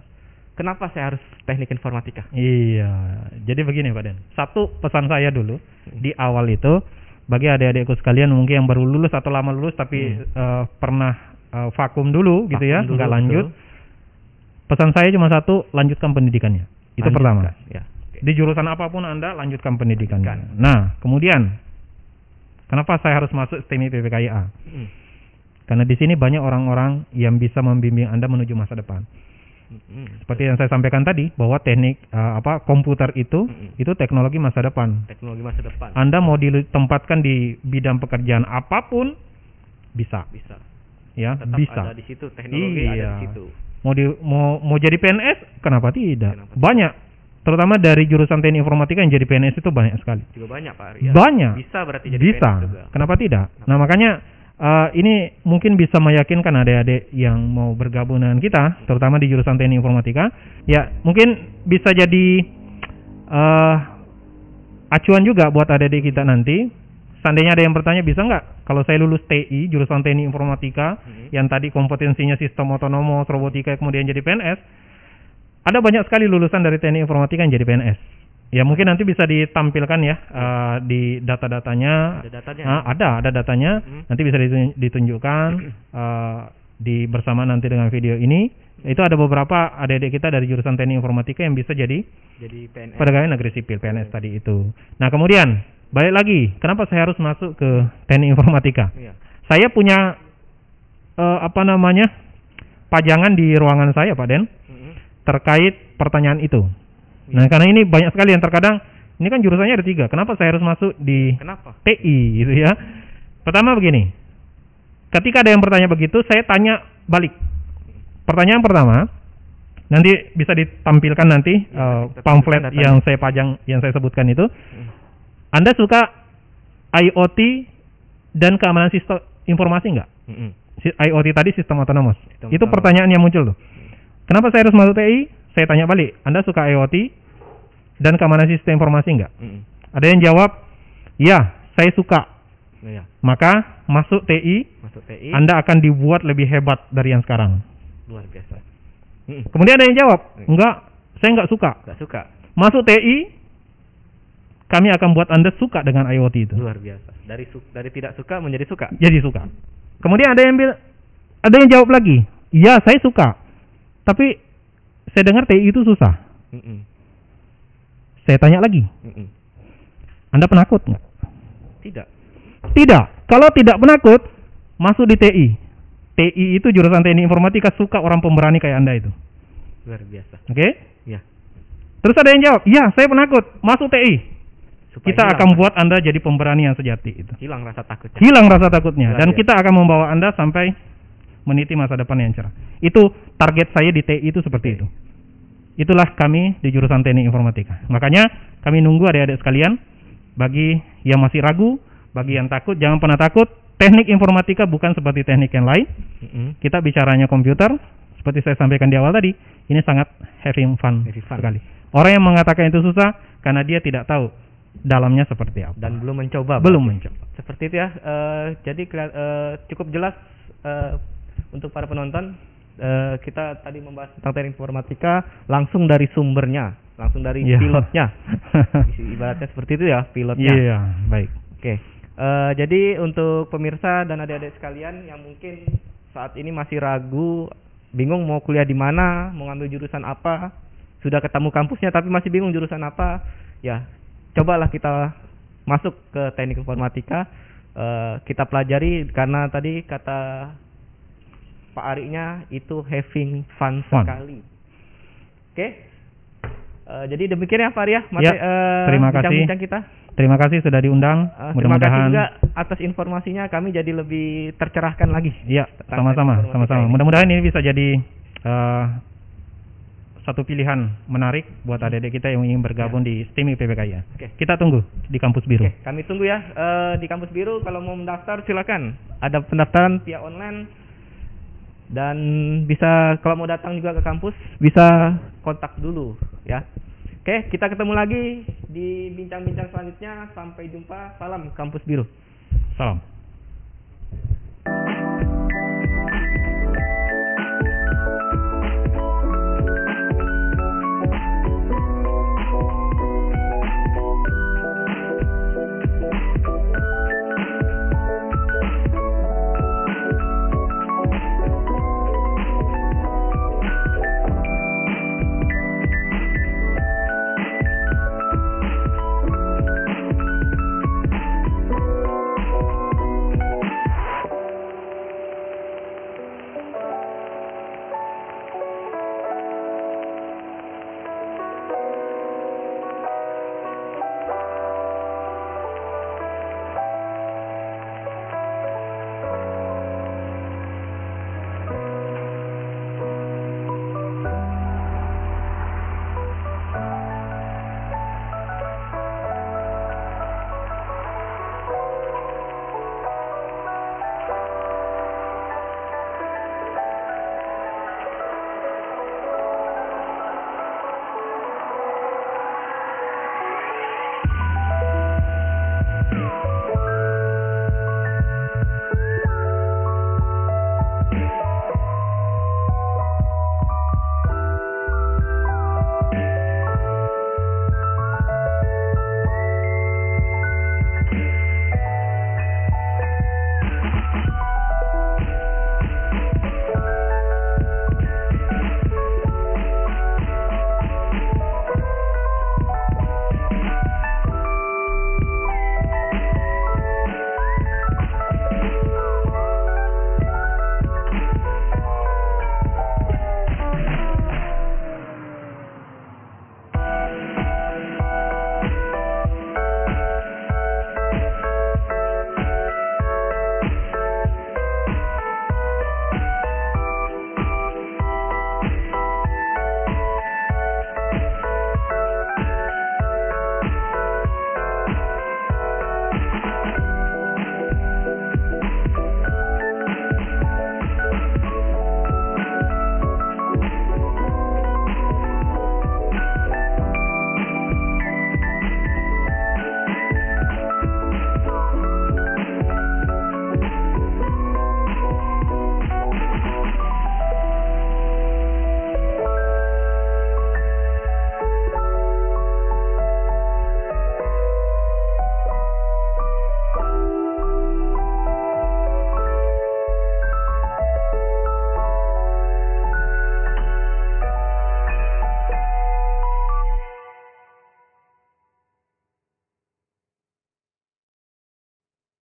kenapa 0.53 0.91
saya 0.91 1.09
harus 1.09 1.23
teknik 1.43 1.69
informatika? 1.69 2.21
Iya, 2.29 2.91
jadi 3.41 3.61
begini 3.63 3.89
Pak 3.89 4.03
Den. 4.03 4.17
Satu 4.33 4.69
pesan 4.77 5.07
saya 5.07 5.29
dulu 5.29 5.57
di 5.89 6.13
awal 6.13 6.45
itu 6.47 6.85
bagi 7.25 7.45
adik-adikku 7.45 7.93
sekalian 7.95 8.29
mungkin 8.29 8.61
yang 8.61 8.67
baru 8.67 8.81
lulus 8.83 9.09
atau 9.09 9.29
lama 9.29 9.49
lulus 9.49 9.73
tapi 9.73 9.99
eh, 10.21 10.63
pernah 10.75 11.13
eh, 11.49 11.69
vakum 11.71 12.09
dulu 12.09 12.45
gitu 12.47 12.61
ya, 12.63 12.81
Hmm. 12.81 12.85
Vakum 12.85 12.89
dulu, 12.89 12.97
nggak 12.97 13.09
lanjut. 13.11 13.45
betul. 13.47 13.67
Pesan 14.69 14.93
saya 14.93 15.09
cuma 15.09 15.33
satu, 15.33 15.65
lanjutkan 15.73 16.13
pendidikannya. 16.13 16.69
Itu 16.93 17.09
pertama. 17.09 17.49
Lanjutkan, 17.49 17.73
Ya. 17.73 17.83
Di 18.19 18.35
jurusan 18.35 18.67
apa 18.67 18.91
pun 18.91 19.07
Anda 19.07 19.31
lanjutkan 19.33 19.79
pendidikannya. 19.79 20.27
Lanjutkan. 20.27 20.59
Nah, 20.59 20.93
kemudian 20.99 21.55
kenapa 22.67 22.99
saya 22.99 23.23
harus 23.23 23.31
masuk 23.31 23.63
STEMI 23.65 23.87
PPKIA? 23.89 24.43
Mm. 24.67 24.87
Karena 25.63 25.83
di 25.87 25.95
sini 25.95 26.19
banyak 26.19 26.43
orang-orang 26.43 27.07
yang 27.15 27.39
bisa 27.39 27.63
membimbing 27.63 28.11
Anda 28.11 28.27
menuju 28.27 28.53
masa 28.59 28.75
depan. 28.75 29.07
Mm. 29.71 30.25
Seperti 30.25 30.51
yang 30.51 30.59
saya 30.59 30.67
sampaikan 30.67 31.07
tadi 31.07 31.31
bahwa 31.33 31.63
teknik 31.63 32.01
eh, 32.11 32.33
apa 32.41 32.59
komputer 32.65 33.13
itu 33.15 33.47
Mm-mm. 33.47 33.79
itu 33.79 33.91
teknologi 33.95 34.35
masa 34.35 34.65
depan. 34.65 35.05
Teknologi 35.07 35.39
masa 35.45 35.61
depan 35.63 35.93
Anda 35.95 36.19
mau 36.19 36.35
ditempatkan 36.35 37.21
di 37.23 37.55
bidang 37.61 38.01
pekerjaan 38.03 38.43
apa 38.49 38.89
pun 38.89 39.13
bisa, 39.93 40.25
bisa. 40.33 40.57
ya 41.15 41.37
Tetap 41.37 41.55
bisa. 41.55 41.81
ada 41.85 41.93
di 41.95 42.03
situ 42.03 42.25
teknologi 42.33 42.83
ada 42.83 42.93
Iya. 42.97 43.11
di 43.15 43.29
situ. 43.29 43.45
Mau 43.79 43.95
di 43.95 44.03
mau 44.19 44.59
mau 44.59 44.75
jadi 44.75 44.99
PNS, 44.99 45.63
kenapa 45.63 45.95
tidak? 45.95 46.35
Kenapa? 46.35 46.53
Banyak, 46.55 46.91
terutama 47.47 47.79
dari 47.79 48.03
jurusan 48.11 48.43
teknik 48.43 48.67
informatika 48.67 48.99
yang 48.99 49.11
jadi 49.15 49.23
PNS 49.23 49.55
itu 49.63 49.69
banyak 49.71 49.95
sekali. 50.03 50.23
Juga 50.35 50.59
banyak 50.59 50.73
Pak 50.75 50.85
Ari. 50.91 50.99
ya. 51.07 51.11
Banyak. 51.15 51.53
Bisa 51.63 51.79
berarti 51.87 52.07
jadi 52.11 52.19
bisa. 52.19 52.49
PNS 52.49 52.63
juga. 52.67 52.81
Kenapa 52.91 53.13
tidak? 53.15 53.45
Nah 53.63 53.75
makanya 53.79 54.11
eh, 54.59 54.87
ini 54.99 55.13
mungkin 55.47 55.79
bisa 55.79 55.95
meyakinkan 56.03 56.51
adik-adik 56.59 57.07
yang 57.15 57.39
mau 57.47 57.71
bergabung 57.71 58.19
dengan 58.19 58.43
kita, 58.43 58.83
terutama 58.83 59.15
di 59.15 59.31
jurusan 59.31 59.55
teknik 59.55 59.79
informatika. 59.79 60.27
Ya 60.67 60.91
mungkin 61.07 61.59
bisa 61.63 61.95
jadi 61.95 62.25
eh 63.29 63.77
acuan 64.89 65.23
juga 65.23 65.47
buat 65.53 65.69
adik-adik 65.69 66.11
kita 66.11 66.27
nanti. 66.27 66.67
Seandainya 67.19 67.51
ada 67.51 67.61
yang 67.61 67.71
bertanya 67.71 67.99
bisa 67.99 68.21
nggak 68.21 68.63
kalau 68.63 68.81
saya 68.81 68.95
lulus 68.95 69.19
TI 69.25 69.67
jurusan 69.67 69.99
teknik 69.99 70.23
informatika 70.25 70.99
Mhm. 70.99 71.25
yang 71.31 71.45
tadi 71.45 71.67
kompetensinya 71.67 72.35
sistem 72.35 72.71
otonomos 72.71 73.25
robotika 73.25 73.75
kemudian 73.75 74.03
jadi 74.03 74.19
PNS 74.19 74.59
ada 75.61 75.79
banyak 75.79 76.07
sekali 76.07 76.25
lulusan 76.25 76.61
dari 76.61 76.77
teknik 76.77 77.03
informatika 77.03 77.43
yang 77.43 77.51
jadi 77.51 77.65
PNS 77.65 77.99
ya 78.49 78.63
mungkin 78.63 78.87
nanti 78.87 79.03
bisa 79.03 79.23
ditampilkan 79.23 79.99
ya 80.01 80.15
eh, 80.15 80.75
di 80.81 81.01
data-datanya 81.19 82.23
Ada 82.23 82.31
datanya. 82.33 82.63
Ah, 82.65 82.81
ada 82.87 83.09
ada 83.19 83.29
datanya 83.31 83.71
Mhm. 83.77 84.01
nanti 84.07 84.21
bisa 84.23 84.37
ditun- 84.37 84.73
ditunjukkan 84.73 85.47
eh, 85.91 86.39
di 86.77 87.03
bersama 87.05 87.43
nanti 87.43 87.67
dengan 87.67 87.91
video 87.91 88.15
ini 88.15 88.47
itu 88.81 89.01
ada 89.03 89.13
beberapa 89.13 89.75
adik-adik 89.75 90.15
kita 90.15 90.31
dari 90.31 90.47
jurusan 90.47 90.73
teknik 90.73 90.95
informatika 90.97 91.43
yang 91.43 91.51
bisa 91.51 91.75
jadi 91.75 91.99
Jadi 92.39 92.59
PNS. 92.71 92.95
pegawai 92.95 93.27
negeri 93.27 93.51
sipil 93.51 93.75
PNS 93.77 94.07
tadi 94.07 94.33
itu 94.33 94.71
nah 94.95 95.11
kemudian 95.11 95.59
balik 95.89 96.13
lagi 96.13 96.39
kenapa 96.57 96.85
saya 96.85 97.05
harus 97.05 97.17
masuk 97.17 97.55
ke 97.55 97.69
teknik 98.05 98.33
informatika 98.33 98.93
Iya. 98.93 99.13
saya 99.45 99.67
punya 99.69 100.17
eh, 101.15 101.39
apa 101.41 101.61
namanya 101.63 102.07
pajangan 102.87 103.33
di 103.33 103.53
ruangan 103.53 103.91
saya 103.91 104.13
Pak 104.13 104.27
Den 104.27 104.43
Mhm. 104.45 104.91
terkait 105.25 105.73
pertanyaan 105.93 106.39
itu. 106.39 106.63
Iya. 107.27 107.35
Nah, 107.35 107.45
karena 107.45 107.65
ini 107.69 107.81
banyak 107.83 108.09
sekali 108.09 108.31
yang 108.31 108.41
terkadang 108.41 108.81
ini 109.17 109.27
kan 109.27 109.43
jurusannya 109.43 109.75
ada 109.75 109.83
tiga. 109.83 110.07
Kenapa 110.07 110.33
saya 110.33 110.55
harus 110.55 110.63
masuk 110.63 110.95
di 110.95 111.35
Kenapa? 111.35 111.75
TI 111.83 112.17
gitu 112.39 112.53
ya? 112.55 112.71
Pertama 113.43 113.75
begini, 113.75 114.09
ketika 115.09 115.43
ada 115.43 115.51
yang 115.51 115.59
bertanya 115.59 115.85
begitu, 115.85 116.23
saya 116.23 116.41
tanya 116.43 116.81
balik. 117.03 117.35
Pertanyaan 118.23 118.61
pertama, 118.61 119.11
nanti 119.87 120.31
bisa 120.33 120.53
ditampilkan 120.53 121.27
nanti 121.27 121.67
Ya, 121.67 122.07
kita 122.09 122.21
pamflet 122.23 122.61
yang 122.73 123.01
saya 123.03 123.17
pajang, 123.17 123.59
yang 123.65 123.81
saya 123.81 123.91
sebutkan 123.91 124.29
itu. 124.29 124.47
Hmm. 124.47 124.87
Anda 125.49 125.73
suka 125.73 126.01
IoT 126.91 127.39
dan 128.31 128.55
keamanan 128.55 128.89
sistem 128.89 129.17
informasi 129.45 129.87
nggak? 129.91 130.09
Mm-mm. 130.27 130.49
Si- 130.79 130.95
IoT 130.95 131.27
tadi 131.31 131.49
sistem 131.53 131.81
otonomous. 131.81 132.17
Sistem 132.27 132.49
itu 132.49 132.57
otonomous. 132.57 132.73
pertanyaan 132.73 133.09
yang 133.09 133.21
muncul 133.21 133.43
tuh. 133.45 133.57
Kenapa 134.25 134.49
saya 134.49 134.63
harus 134.63 134.77
masuk 134.77 134.93
TI? 134.93 135.25
Saya 135.51 135.65
tanya 135.65 135.85
balik. 135.85 136.13
Anda 136.21 136.45
suka 136.45 136.69
IoT 136.69 136.95
dan 137.97 138.13
keamanan 138.15 138.45
sistem 138.47 138.77
informasi 138.77 139.09
nggak? 139.17 139.31
Mm-mm. 139.37 139.61
Ada 139.89 140.05
yang 140.05 140.19
jawab, 140.21 140.49
ya, 141.17 141.39
saya 141.73 141.89
suka. 141.91 142.29
Nah, 142.79 142.91
ya, 142.93 143.03
Maka 143.19 143.83
masuk 143.89 144.23
TI, 144.23 144.69
masuk 144.79 145.01
TI 145.03 145.33
Anda 145.33 145.59
akan 145.59 145.81
dibuat 145.81 146.21
lebih 146.21 146.45
hebat 146.45 146.85
dari 146.89 147.11
yang 147.11 147.25
sekarang. 147.25 147.59
luar 148.05 148.23
biasa. 148.25 148.55
Mm-mm. 149.27 149.49
Kemudian 149.49 149.75
ada 149.75 149.85
yang 149.85 149.97
jawab, 149.97 150.19
enggak, 150.45 150.73
saya 151.17 151.29
nggak 151.33 151.49
suka. 151.49 151.71
Gak 151.83 151.97
suka. 151.97 152.21
Masuk 152.53 152.81
TI, 152.83 153.33
kami 154.69 154.93
akan 154.93 155.17
buat 155.17 155.27
Anda 155.33 155.49
suka 155.57 155.81
dengan 155.81 156.05
IoT 156.05 156.35
itu. 156.45 156.55
Luar 156.55 156.77
biasa. 156.77 157.09
Dari 157.25 157.45
su- 157.49 157.65
dari 157.73 157.89
tidak 157.89 158.13
suka 158.13 158.37
menjadi 158.37 158.65
suka. 158.69 158.87
Jadi 158.95 159.17
suka. 159.19 159.49
Kemudian 159.99 160.31
ada 160.31 160.41
yang 160.45 160.55
bil 160.55 160.71
ada 161.39 161.55
yang 161.57 161.69
jawab 161.69 161.89
lagi, 161.89 162.21
ya 162.53 162.77
saya 162.79 163.01
suka. 163.01 163.33
Tapi 164.05 164.37
saya 165.11 165.23
dengar 165.25 165.43
TI 165.45 165.69
itu 165.69 165.81
susah. 165.83 166.13
Mm-mm. 166.53 166.85
Saya 168.25 168.37
tanya 168.37 168.61
lagi, 168.61 168.85
Mm-mm. 169.01 169.25
Anda 170.29 170.45
penakut 170.45 170.85
nggak? 170.85 171.03
Tidak. 171.81 172.07
Tidak. 172.75 173.03
Kalau 173.25 173.49
tidak 173.49 173.77
penakut, 173.81 174.21
masuk 174.77 175.09
di 175.09 175.15
TI. 175.17 175.45
TI 176.13 176.45
itu 176.55 176.67
jurusan 176.69 177.01
teknik 177.01 177.25
informatika 177.25 177.71
suka 177.73 177.97
orang 177.97 178.19
pemberani 178.19 178.59
kayak 178.59 178.77
Anda 178.77 178.99
itu. 178.99 179.09
Luar 179.87 180.03
biasa. 180.03 180.35
Oke? 180.45 180.67
Ya. 181.07 181.23
Terus 181.99 182.15
ada 182.15 182.29
yang 182.29 182.41
jawab, 182.43 182.61
"Ya, 182.67 182.83
saya 182.93 183.07
penakut. 183.07 183.43
Masuk 183.63 183.87
TI. 183.89 184.19
Supaya 184.89 185.05
Kita 185.05 185.21
hilang- 185.23 185.35
akan 185.37 185.47
buat 185.53 185.73
Anda 185.75 185.97
jadi 185.99 186.17
pemberani 186.17 186.65
yang 186.65 186.73
sejati 186.73 187.11
itu." 187.15 187.33
hilang 187.37 187.61
rasa 187.61 187.81
takutnya. 187.81 188.19
Hilang 188.19 188.45
rasa 188.45 188.67
takutnya 188.67 189.13
Luar 189.13 189.19
dan 189.19 189.29
biasa. 189.29 189.39
kita 189.39 189.53
akan 189.55 189.73
membawa 189.75 190.05
Anda 190.09 190.33
sampai 190.33 190.73
meniti 191.43 191.73
masa 191.73 191.93
depan 191.93 192.17
yang 192.17 192.31
cerah. 192.31 192.49
Itu 192.79 193.09
target 193.35 193.69
saya 193.71 193.89
di 193.89 194.01
TI 194.01 194.27
itu 194.27 194.39
seperti 194.39 194.75
itu. 194.75 194.85
Itulah 195.75 196.11
kami 196.11 196.59
di 196.59 196.69
jurusan 196.69 196.99
teknik 196.99 197.23
informatika. 197.23 197.79
Makanya 197.87 198.27
kami 198.59 198.79
nunggu 198.79 199.07
adik-adik 199.07 199.39
sekalian 199.39 199.79
bagi 200.33 200.75
yang 201.01 201.17
masih 201.17 201.39
ragu, 201.39 201.79
bagi 202.09 202.35
yang 202.35 202.47
takut 202.47 202.75
jangan 202.75 202.99
pernah 202.99 203.15
takut. 203.15 203.47
Teknik 203.77 204.11
informatika 204.11 204.67
bukan 204.67 204.91
seperti 204.91 205.23
teknik 205.23 205.55
yang 205.55 205.63
lain. 205.63 205.87
Kita 206.59 206.83
bicaranya 206.83 207.25
komputer 207.25 207.71
seperti 208.19 208.43
saya 208.43 208.55
sampaikan 208.57 208.91
di 208.91 208.99
awal 208.99 209.15
tadi, 209.15 209.31
ini 209.65 209.79
sangat 209.79 210.11
having 210.43 210.75
fun, 210.75 211.07
Very 211.07 211.23
fun. 211.23 211.39
sekali. 211.39 211.63
Orang 211.89 212.11
yang 212.11 212.25
mengatakan 212.25 212.67
itu 212.67 212.83
susah 212.83 213.15
karena 213.39 213.63
dia 213.63 213.79
tidak 213.79 214.03
tahu 214.03 214.27
dalamnya 214.79 215.25
seperti 215.25 215.63
apa. 215.63 215.75
Dan 215.75 215.99
belum 215.99 216.21
mencoba. 216.21 216.59
belum 216.59 216.81
berarti. 216.81 216.89
mencoba. 217.09 217.23
Seperti 217.35 217.63
itu 217.67 217.75
ya. 217.75 217.89
eh, 217.91 218.45
jadi 218.63 218.81
eh, 218.85 219.51
cukup 219.67 219.87
jelas 219.89 220.15
eh, 220.61 220.95
untuk 221.49 221.69
para 221.69 221.85
penonton. 221.85 222.35
eh, 222.75 223.19
kita 223.19 223.59
tadi 223.59 223.83
membahas 223.83 224.07
tentang 224.15 224.31
teknik 224.31 224.55
informatika 224.55 225.19
langsung 225.45 225.83
dari 225.83 226.07
sumbernya, 226.09 226.71
langsung 226.95 227.19
dari 227.19 227.43
Iya. 227.43 227.59
pilotnya. 227.59 228.05
Ibaratnya 229.19 229.47
seperti 229.47 229.71
itu 229.75 229.85
ya 229.87 230.07
pilotnya. 230.07 230.47
Iya, 230.47 230.77
baik. 231.07 231.29
Oke. 231.59 231.73
Eh, 232.15 232.51
jadi 232.55 232.81
untuk 232.99 233.47
pemirsa 233.47 234.03
dan 234.03 234.19
adik-adik 234.19 234.55
sekalian 234.55 235.03
yang 235.03 235.19
mungkin 235.19 235.67
saat 236.11 236.35
ini 236.35 236.51
masih 236.51 236.79
ragu, 236.79 237.51
bingung 237.91 238.23
mau 238.23 238.39
kuliah 238.39 238.63
di 238.63 238.71
mana, 238.73 239.27
mau 239.31 239.47
ngambil 239.47 239.67
jurusan 239.69 240.03
apa, 240.03 240.51
sudah 240.99 241.19
ketemu 241.19 241.51
kampusnya 241.51 241.91
tapi 241.91 242.07
masih 242.07 242.31
bingung 242.31 242.51
jurusan 242.51 242.79
apa, 242.79 243.19
ya 243.59 243.83
cobalah 244.33 244.69
kita 244.69 245.13
masuk 245.65 245.93
ke 246.09 246.23
teknik 246.33 246.57
informatika, 246.57 247.29
eh, 247.73 248.13
kita 248.25 248.45
pelajari 248.45 249.05
karena 249.09 249.45
tadi 249.47 249.85
kata 249.85 250.49
Pak 251.73 251.85
Arinya 251.85 252.43
itu 252.49 252.81
having 252.83 253.45
fun, 253.55 253.85
Fun. 253.87 254.03
sekali. 254.03 254.39
Oke. 255.53 255.67
Eh, 256.89 257.05
jadi 257.05 257.37
demikian 257.37 257.69
ya 257.69 257.71
Pak 257.71 257.83
Ari 257.85 257.93
ya, 257.93 258.01
Ya, 258.17 258.33
eh, 258.33 258.85
terima 258.89 259.13
kasih. 259.13 259.29
bincang-bincang 259.29 259.61
kita. 259.61 259.79
Terima 260.17 260.35
kasih 260.35 260.59
sudah 260.59 260.81
diundang. 260.83 261.29
Eh, 261.31 261.53
terima 261.55 261.77
kasih 261.79 261.99
juga 262.11 262.25
atas 262.57 262.79
informasinya 262.81 263.47
kami 263.47 263.71
jadi 263.71 263.93
lebih 263.93 264.57
tercerahkan 264.57 265.07
lagi. 265.07 265.31
Iya, 265.47 265.69
sama-sama, 265.87 266.43
sama-sama. 266.51 266.89
Mudah-mudahan 266.89 267.29
ini 267.29 267.45
bisa 267.45 267.61
jadi 267.61 268.01
eh, 268.43 268.83
satu 270.29 270.45
pilihan 270.45 270.93
menarik 271.09 271.49
buat 271.65 271.81
adik-adik 271.81 272.21
kita 272.21 272.29
yang 272.29 272.45
ingin 272.45 272.61
bergabung 272.61 273.01
di 273.01 273.25
STEMI 273.33 273.57
PPKIA. 273.57 274.05
Oke. 274.13 274.37
Kita 274.37 274.61
tunggu 274.61 274.85
di 275.09 275.17
kampus 275.17 275.41
biru. 275.49 275.65
Oke, 275.65 275.81
kami 275.81 276.05
tunggu 276.05 276.29
ya 276.29 276.37
Eh, 276.53 276.93
di 277.01 277.09
kampus 277.09 277.33
biru 277.33 277.65
kalau 277.65 277.81
mau 277.81 277.97
mendaftar 277.97 278.45
silakan. 278.45 278.93
Ada 279.25 279.41
pendaftaran 279.41 280.05
via 280.05 280.21
online 280.21 280.69
dan 281.89 282.17
bisa 282.69 283.17
kalau 283.25 283.41
mau 283.41 283.49
datang 283.49 283.81
juga 283.81 283.97
ke 283.97 284.05
kampus 284.05 284.37
bisa 284.61 285.17
kontak 285.41 285.73
dulu 285.81 286.13
ya. 286.45 286.61
Oke, 287.25 287.49
kita 287.49 287.65
ketemu 287.73 287.93
lagi 287.97 288.23
di 288.69 289.09
bincang-bincang 289.17 289.73
selanjutnya. 289.73 290.29
Sampai 290.37 290.69
jumpa. 290.69 291.17
Salam 291.17 291.49
kampus 291.57 291.81
biru. 291.89 292.05
Salam. 292.77 293.01